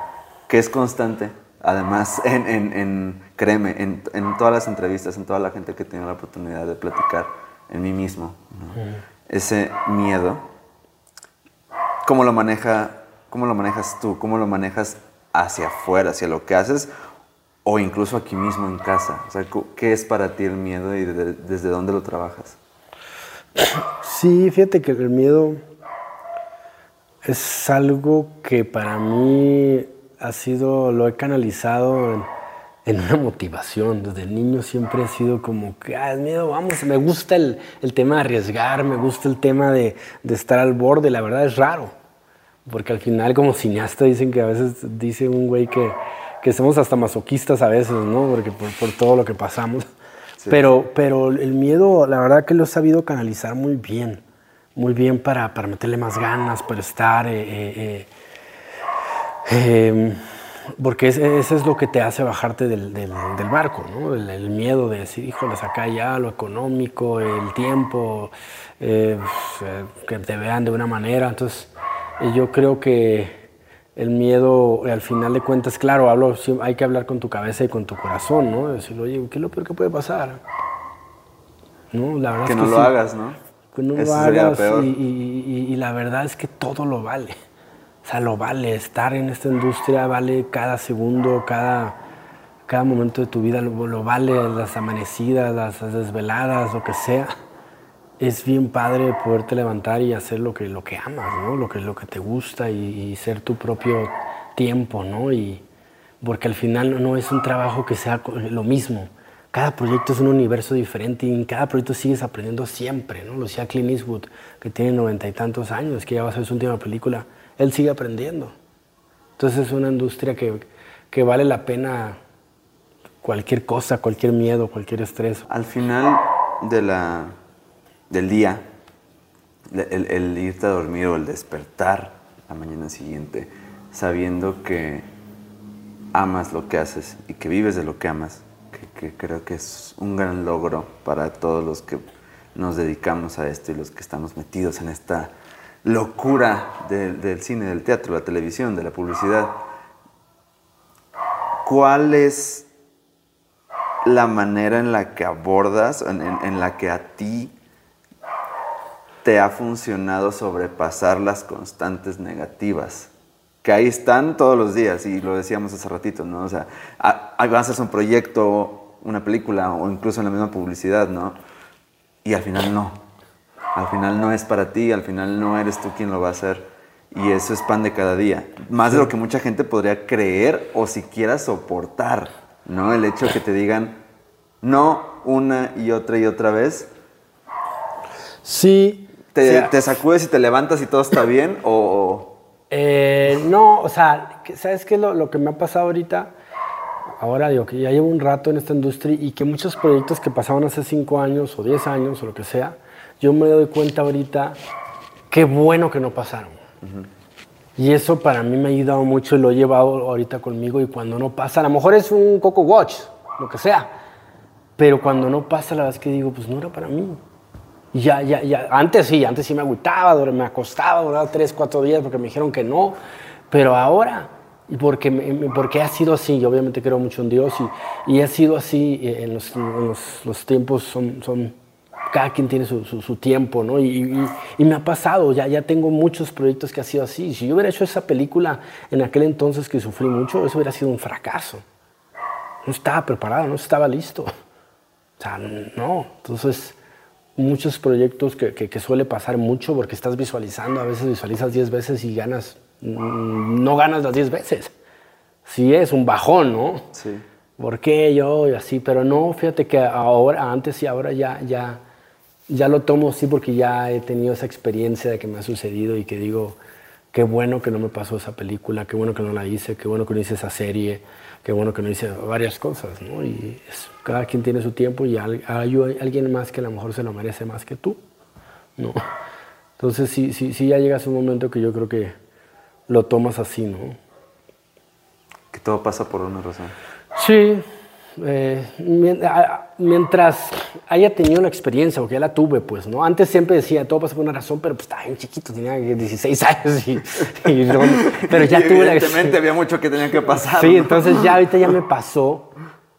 [0.48, 1.32] que es constante?
[1.62, 5.84] Además, en, en- en- créeme, en, en todas las entrevistas, en toda la gente que
[5.84, 7.26] he tenido la oportunidad de platicar,
[7.70, 8.74] en mí mismo, ¿no?
[9.30, 10.38] ese miedo,
[12.06, 12.92] ¿cómo lo, maneja,
[13.30, 14.20] ¿cómo lo manejas tú?
[14.20, 14.98] ¿Cómo lo manejas
[15.32, 16.90] hacia afuera, hacia lo que haces?
[17.64, 19.24] O incluso aquí mismo en casa.
[19.28, 19.46] O sea,
[19.76, 22.58] ¿qué es para ti el miedo y de- desde dónde lo trabajas?
[24.02, 25.56] Sí, fíjate que el miedo
[27.24, 29.86] es algo que para mí
[30.20, 32.24] ha sido, lo he canalizado en,
[32.86, 34.04] en una motivación.
[34.04, 37.94] Desde niño siempre he sido como que, ah, el miedo, vamos, me gusta el, el
[37.94, 41.56] tema de arriesgar, me gusta el tema de, de estar al borde, la verdad es
[41.56, 41.92] raro.
[42.70, 45.92] Porque al final como cineasta dicen que a veces dice un güey que,
[46.44, 48.28] que somos hasta masoquistas a veces, ¿no?
[48.30, 49.86] Porque por, por todo lo que pasamos.
[50.50, 54.22] Pero, pero el miedo, la verdad que lo he sabido canalizar muy bien.
[54.76, 57.28] Muy bien para, para meterle más ganas, para estar...
[57.28, 58.08] eh, eh, eh,
[59.52, 60.14] eh,
[60.82, 64.14] porque es- eso es lo que te hace bajarte del, del- del barco, ¿no?
[64.16, 68.32] El, el miedo de decir, híjole, acá ya lo económico, el tiempo,
[68.80, 69.18] eh,
[70.08, 71.28] que te vean de una manera.
[71.30, 71.70] Entonces,
[72.34, 73.43] yo creo que
[73.96, 77.64] el miedo, eh, al final de cuentas, claro, hablo, hay que hablar con tu cabeza
[77.64, 78.70] y con tu corazón, ¿no?
[78.70, 80.40] Decir, oye, ¿qué es lo peor que puede pasar?
[81.92, 82.18] ¿No?
[82.18, 83.34] La verdad Que es no que lo sí hagas, ¿no?
[83.76, 84.84] que no Eso lo sería lo hagas peor.
[84.84, 87.36] y, y- y- y la verdad es que todo lo vale.
[88.04, 88.76] O sea, lo vale.
[88.76, 91.96] Estar en esta industria vale cada segundo, cada,
[92.66, 94.34] cada momento de tu vida lo, lo vale.
[94.50, 97.28] Las amanecidas, las desveladas, lo que sea.
[98.24, 101.58] Es bien padre poderte levantar y hacer lo que, lo que amas, ¿no?
[101.58, 104.10] Lo que, lo que te gusta y, ser tu propio
[104.56, 105.34] tiempo, ¿no?
[105.34, 105.62] Y,
[106.24, 109.10] porque al final no, es un trabajo que sea lo mismo.
[109.52, 113.34] Cada proyecto es un universo diferente y en cada proyecto sigues aprendiendo siempre, ¿no?
[113.34, 114.28] Lo decía Clint Eastwood,
[114.62, 117.26] que tiene noventa y tantos años, que ya va a ser su última película.
[117.58, 118.54] Él sigue aprendiendo.
[119.34, 120.62] Entonces es una industria que,
[121.10, 122.20] que vale la pena
[123.22, 125.46] cualquier cosa, cualquier miedo, cualquier estrés.
[125.50, 126.18] Al final
[126.62, 127.26] de la,
[128.14, 128.62] del día,
[129.74, 132.14] el, el irte a dormir o el despertar
[132.48, 133.50] la mañana siguiente,
[133.92, 135.02] sabiendo que
[136.14, 138.42] amas lo que haces y que vives de lo que amas,
[138.96, 142.00] que creo que es un gran logro para todos los que
[142.56, 145.32] nos dedicamos a esto y los que estamos metidos en esta,
[145.84, 149.50] locura del cine, del teatro, la televisión, de la publicidad,
[151.66, 152.68] ¿cuál es
[154.06, 157.52] la manera en la que abordas, en, la que a ti
[159.24, 163.10] te ha funcionado sobrepasar las constantes negativas?
[163.62, 166.44] Que ahí están todos los días, y lo decíamos hace ratito, ¿no?
[166.44, 166.68] O sea,
[167.38, 171.34] avanzas un proyecto, una película, o incluso en la misma publicidad, ¿no?
[172.24, 172.92] Y al final no.
[173.76, 176.32] Al final no es para ti, al final no eres tú quien lo va a
[176.32, 176.72] hacer.
[177.16, 178.48] Y eso es pan de cada día.
[178.70, 182.30] Más de lo que mucha gente podría creer o siquiera soportar,
[182.66, 182.94] ¿no?
[182.94, 183.98] El hecho que te digan
[184.62, 186.90] no una y otra y otra vez.
[188.42, 189.03] Sí.
[189.34, 191.58] ¿Te, sacudes y te levantas y todo está bien?
[191.64, 192.38] ¿O.?
[192.70, 196.30] Eh, no, o sea, ¿sabes qué es lo, que me ha pasado ahorita?
[197.20, 200.30] Ahora digo que ya llevo un rato en esta industria y que muchos proyectos que
[200.30, 202.78] pasaban hace 5 años o 10 años o lo que sea,
[203.20, 204.54] yo me doy cuenta ahorita
[205.30, 206.50] qué bueno que no pasaron.
[207.76, 210.88] Y eso para mí me ha ayudado mucho y lo he llevado ahorita conmigo y
[210.88, 212.96] cuando no pasa, a lo mejor es un Coco Watch,
[213.40, 213.90] lo que sea,
[214.76, 217.16] pero cuando no pasa la verdad es que digo, pues no era para mí.
[217.94, 222.02] Ya, ya, ya, antes sí, antes sí me agüitaba, me acostaba, duraba tres, cuatro días
[222.02, 222.94] porque me dijeron que no,
[223.52, 224.30] pero ahora,
[224.80, 225.12] porque,
[225.54, 227.54] porque ha sido así, yo obviamente creo mucho en Dios
[228.08, 231.54] y, y ha sido así eh, en los, los, los tiempos son, son
[232.12, 233.80] cada quien tiene su, su, tiempo, ¿no?
[233.80, 234.28] Y,
[234.58, 237.34] y, me ha pasado, ya, ya tengo muchos proyectos que ha sido así.
[237.34, 238.60] Si yo hubiera hecho esa película
[238.92, 241.60] en aquel entonces que sufrí mucho, eso hubiera sido un fracaso.
[242.68, 244.26] No estaba preparado, no estaba listo.
[244.26, 246.06] O sea, no.
[246.18, 246.76] Entonces,
[247.36, 252.04] muchos proyectos que, que, suele pasar mucho porque estás visualizando, a veces visualizas 10 veces
[252.04, 254.72] y ganas, mm, no ganas las 10 veces.
[255.46, 256.82] Sí es un bajón, ¿no?
[256.92, 257.18] Sí.
[257.58, 258.48] ¿Por qué yo?
[258.48, 261.80] Y así, pero no, fíjate que ahora, antes y ahora ya, ya,
[262.48, 265.98] ya lo tomo así porque ya he tenido esa experiencia de que me ha sucedido
[265.98, 266.56] y que digo,
[267.12, 269.88] qué bueno que no me pasó esa película, qué bueno que no la hice, qué
[269.88, 271.02] bueno que no hice esa serie,
[271.44, 273.24] qué bueno que no hice varias cosas, ¿no?
[273.24, 273.62] Y
[274.04, 277.14] cada quien tiene su tiempo y hay, alguien más que a lo mejor se lo
[277.14, 277.98] merece más que tú,
[278.78, 278.94] ¿no?
[279.74, 282.14] Entonces sí, sí, sí ya llegas un momento que yo creo que
[282.88, 283.96] lo tomas así, ¿no?
[285.52, 286.68] Que todo pasa por una razón.
[287.28, 287.62] Sí,
[288.22, 288.64] eh,
[289.78, 290.50] mientras
[290.88, 293.04] haya tenido una experiencia, porque ya la tuve, pues, ¿no?
[293.04, 296.44] Antes siempre decía, todo pasa por una razón, pero pues estaba bien chiquito, tenía 16
[296.44, 297.02] años y,
[298.30, 299.40] pero ya tuve la experiencia.
[299.40, 300.62] había mucho que tenía que pasar.
[300.62, 302.52] Sí, entonces ya ahorita ya me pasó.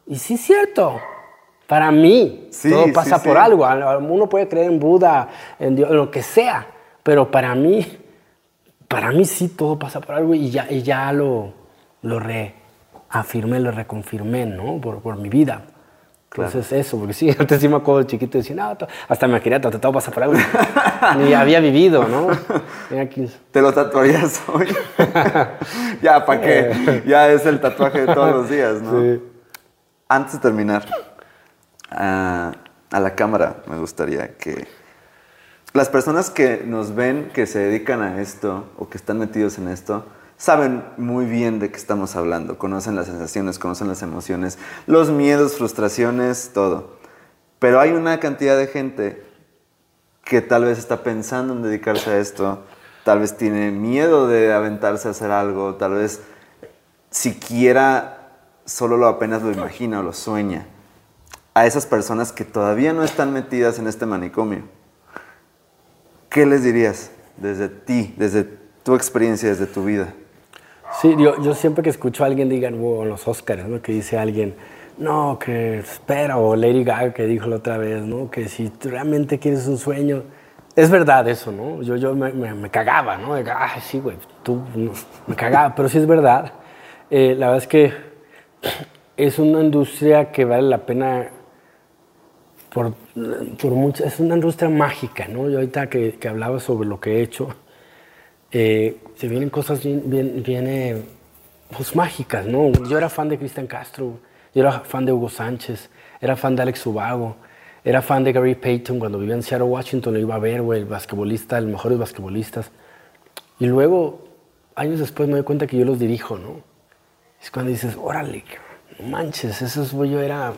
[0.06, 1.00] Y sí es cierto,
[1.66, 3.66] para mí todo pasa por algo.
[4.00, 6.66] Uno puede creer en Buda, en Dios, en lo que sea,
[7.02, 7.86] pero para mí,
[8.88, 11.52] para mí sí todo pasa por algo y ya, y ya lo,
[12.02, 12.63] lo re
[13.20, 14.80] afirmé, lo reconfirmé, ¿no?
[14.80, 15.62] Por, por mi vida.
[16.32, 18.76] Entonces eso, porque sí, antes sí me acuerdo de chiquito y decía, no,
[19.08, 20.34] hasta me quería tatuar pasa por algo.
[21.18, 22.28] Ni había vivido, ¿no?
[23.52, 24.66] ¿Te lo tatuarías hoy?
[26.02, 26.70] ya, ¿para qué?
[26.72, 27.02] Eh.
[27.06, 29.00] Ya es el tatuaje de todos los días, ¿no?
[29.00, 29.22] Sí.
[30.08, 30.84] Antes de terminar,
[31.90, 32.52] a
[32.90, 34.66] la cámara me gustaría que
[35.72, 39.68] las personas que nos ven, que se dedican a esto o que están metidos en
[39.68, 40.04] esto,
[40.36, 45.56] saben muy bien de qué estamos hablando, conocen las sensaciones, conocen las emociones, los miedos,
[45.56, 46.98] frustraciones, todo.
[47.58, 49.24] Pero hay una cantidad de gente
[50.24, 52.64] que tal vez está pensando en dedicarse a esto,
[53.04, 56.20] tal vez tiene miedo de aventarse a hacer algo, tal vez
[57.10, 58.32] siquiera
[58.64, 60.66] solo lo apenas lo imagina o lo sueña.
[61.52, 64.64] A esas personas que todavía no están metidas en este manicomio,
[66.28, 68.44] ¿qué les dirías desde ti, desde
[68.82, 70.12] tu experiencia, desde tu vida?
[71.00, 73.82] Sí, yo, yo siempre que escucho a alguien digan, wow, los Oscars, ¿no?
[73.82, 74.54] Que dice alguien,
[74.98, 78.30] no, que espera, o Lady Gaga que dijo la otra vez, ¿no?
[78.30, 80.22] Que si realmente quieres un sueño,
[80.76, 81.82] es verdad eso, ¿no?
[81.82, 83.34] Yo, yo me, me, cagaba, ¿no?
[83.34, 84.62] De, Ay, sí, güey, tú,
[85.26, 86.52] me cagaba, pero sí es verdad.
[87.10, 87.92] Eh, la verdad es que
[89.16, 91.28] es una industria que vale la pena
[92.72, 92.92] por,
[93.60, 95.48] por mucho, es una industria mágica, ¿no?
[95.48, 97.54] Yo ahorita que, que hablaba sobre lo que he hecho,
[98.50, 101.02] eh, se vienen cosas bien, bien, eh,
[101.76, 102.72] pues, mágicas, ¿no?
[102.88, 104.18] Yo era fan de Cristian Castro,
[104.54, 105.90] yo era fan de Hugo Sánchez,
[106.20, 107.36] era fan de Alex Ubago,
[107.84, 110.80] era fan de Gary Payton cuando vivía en Seattle, Washington, lo iba a ver, güey,
[110.80, 112.70] el basquetbolista, el mejor de los basquetbolistas.
[113.58, 114.28] Y luego,
[114.74, 116.62] años después me doy cuenta que yo los dirijo, ¿no?
[117.42, 118.42] Es cuando dices, órale,
[118.98, 120.54] no manches, eso es, yo era...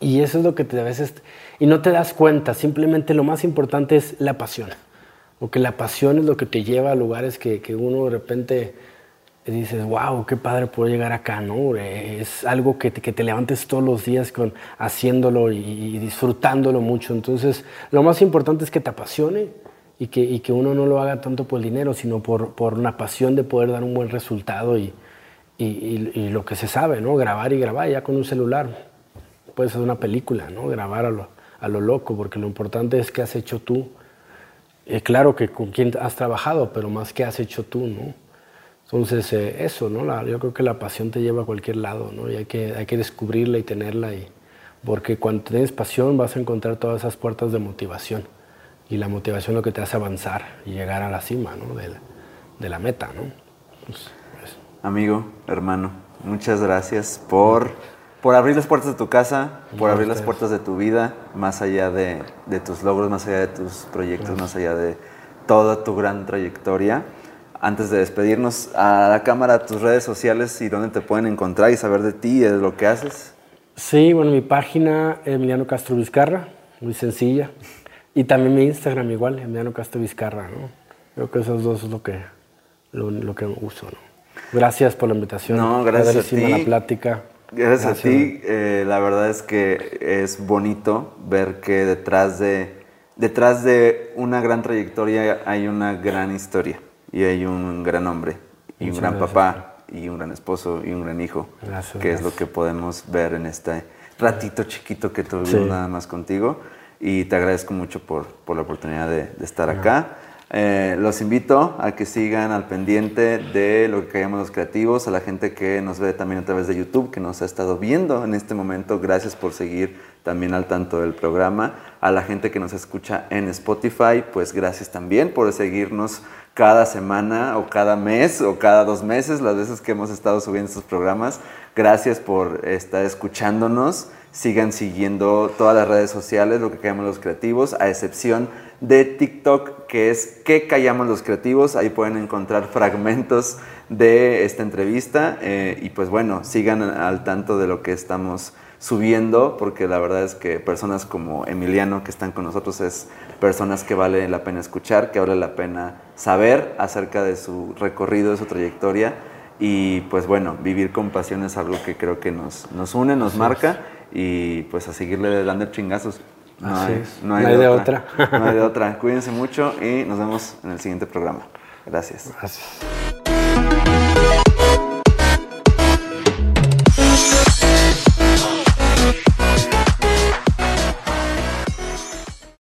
[0.00, 1.14] Y eso es lo que te a veces...
[1.58, 4.70] Y no te das cuenta, simplemente lo más importante es la pasión.
[5.42, 8.74] Porque la pasión es lo que te lleva a lugares que, que uno de repente
[9.44, 11.74] dices, wow, qué padre puedo llegar acá, ¿no?
[11.74, 17.12] Es algo que te, que te levantes todos los días con, haciéndolo y, disfrutándolo mucho.
[17.12, 19.48] Entonces, lo más importante es que te apasione
[19.98, 22.74] y que, y que uno no lo haga tanto por el dinero, sino por, por
[22.74, 24.92] una pasión de poder dar un buen resultado y,
[25.58, 27.16] y, lo que se sabe, ¿no?
[27.16, 28.92] Grabar y grabar ya con un celular.
[29.56, 30.68] Puede ser una película, ¿no?
[30.68, 33.88] Grabar a lo, a lo loco, porque lo importante es qué has hecho tú.
[34.86, 38.14] Eh, claro que con quién has trabajado, pero más qué has hecho tú, ¿no?
[38.84, 40.04] Entonces, eh, eso, ¿no?
[40.04, 42.30] La, yo creo que la pasión te lleva a cualquier lado, ¿no?
[42.30, 44.26] Y hay que, hay que descubrirla y tenerla, y,
[44.84, 48.24] porque cuando tienes pasión vas a encontrar todas esas puertas de motivación.
[48.90, 51.74] Y la motivación es lo que te hace avanzar y llegar a la cima, ¿no?
[51.74, 51.88] De,
[52.58, 53.22] de la meta, ¿no?
[53.86, 54.10] Pues,
[54.82, 55.92] Amigo, hermano,
[56.24, 57.70] muchas gracias por,
[58.22, 61.60] por abrir las puertas de tu casa, por abrir las puertas de tu vida, más
[61.60, 64.96] allá de, de tus logros, más allá de tus proyectos, más allá de
[65.46, 67.02] toda tu gran trayectoria.
[67.60, 71.76] Antes de despedirnos, a la cámara, tus redes sociales y dónde te pueden encontrar y
[71.76, 73.34] saber de ti y de lo que haces.
[73.74, 76.48] Sí, bueno, mi página, Emiliano Castro Vizcarra,
[76.80, 77.50] muy sencilla.
[78.14, 80.68] Y también mi Instagram igual, Emiliano Castro Vizcarra, ¿no?
[81.16, 82.20] Creo que esos dos es lo que,
[82.92, 83.98] lo, lo que uso, ¿no?
[84.52, 85.58] Gracias por la invitación.
[85.58, 86.46] No, gracias a ti.
[86.46, 87.22] la plática.
[87.52, 87.98] Gracias, gracias.
[87.98, 88.40] a ti.
[88.44, 92.82] Eh, la verdad es que es bonito ver que detrás de,
[93.16, 96.80] detrás de una gran trayectoria hay una gran historia
[97.12, 98.38] y hay un gran hombre
[98.78, 99.30] y Muchas un gran gracias.
[99.30, 103.04] papá y un gran esposo y un gran hijo, gracias, que es lo que podemos
[103.08, 103.84] ver en este
[104.18, 105.56] ratito chiquito que tuvimos sí.
[105.68, 106.60] nada más contigo.
[107.04, 110.16] Y te agradezco mucho por, por la oportunidad de, de estar acá.
[110.54, 115.10] Eh, los invito a que sigan al pendiente de lo que callamos los creativos, a
[115.10, 118.22] la gente que nos ve también a través de YouTube, que nos ha estado viendo
[118.22, 119.00] en este momento.
[119.00, 121.76] Gracias por seguir también al tanto del programa.
[122.02, 126.20] A la gente que nos escucha en Spotify, pues gracias también por seguirnos
[126.52, 130.68] cada semana o cada mes o cada dos meses, las veces que hemos estado subiendo
[130.68, 131.40] estos programas.
[131.74, 134.08] Gracias por estar escuchándonos.
[134.32, 138.48] Sigan siguiendo todas las redes sociales, lo que callamos los creativos, a excepción
[138.82, 141.76] de TikTok, que es ¿Qué callamos los creativos?
[141.76, 143.58] Ahí pueden encontrar fragmentos
[143.88, 149.56] de esta entrevista eh, y pues bueno, sigan al tanto de lo que estamos subiendo,
[149.56, 153.06] porque la verdad es que personas como Emiliano que están con nosotros es
[153.38, 158.32] personas que vale la pena escuchar, que vale la pena saber acerca de su recorrido,
[158.32, 159.14] de su trayectoria
[159.60, 163.36] y pues bueno, vivir con pasión es algo que creo que nos, nos une, nos
[163.36, 166.20] marca y pues a seguirle dando chingazos.
[166.62, 168.04] No hay, no, hay, no hay, de, otra.
[168.14, 168.38] otra.
[168.38, 168.98] no hay de otra.
[168.98, 171.40] Cuídense mucho y nos vemos en el siguiente programa.
[171.84, 172.30] Gracias.
[172.38, 172.78] Gracias.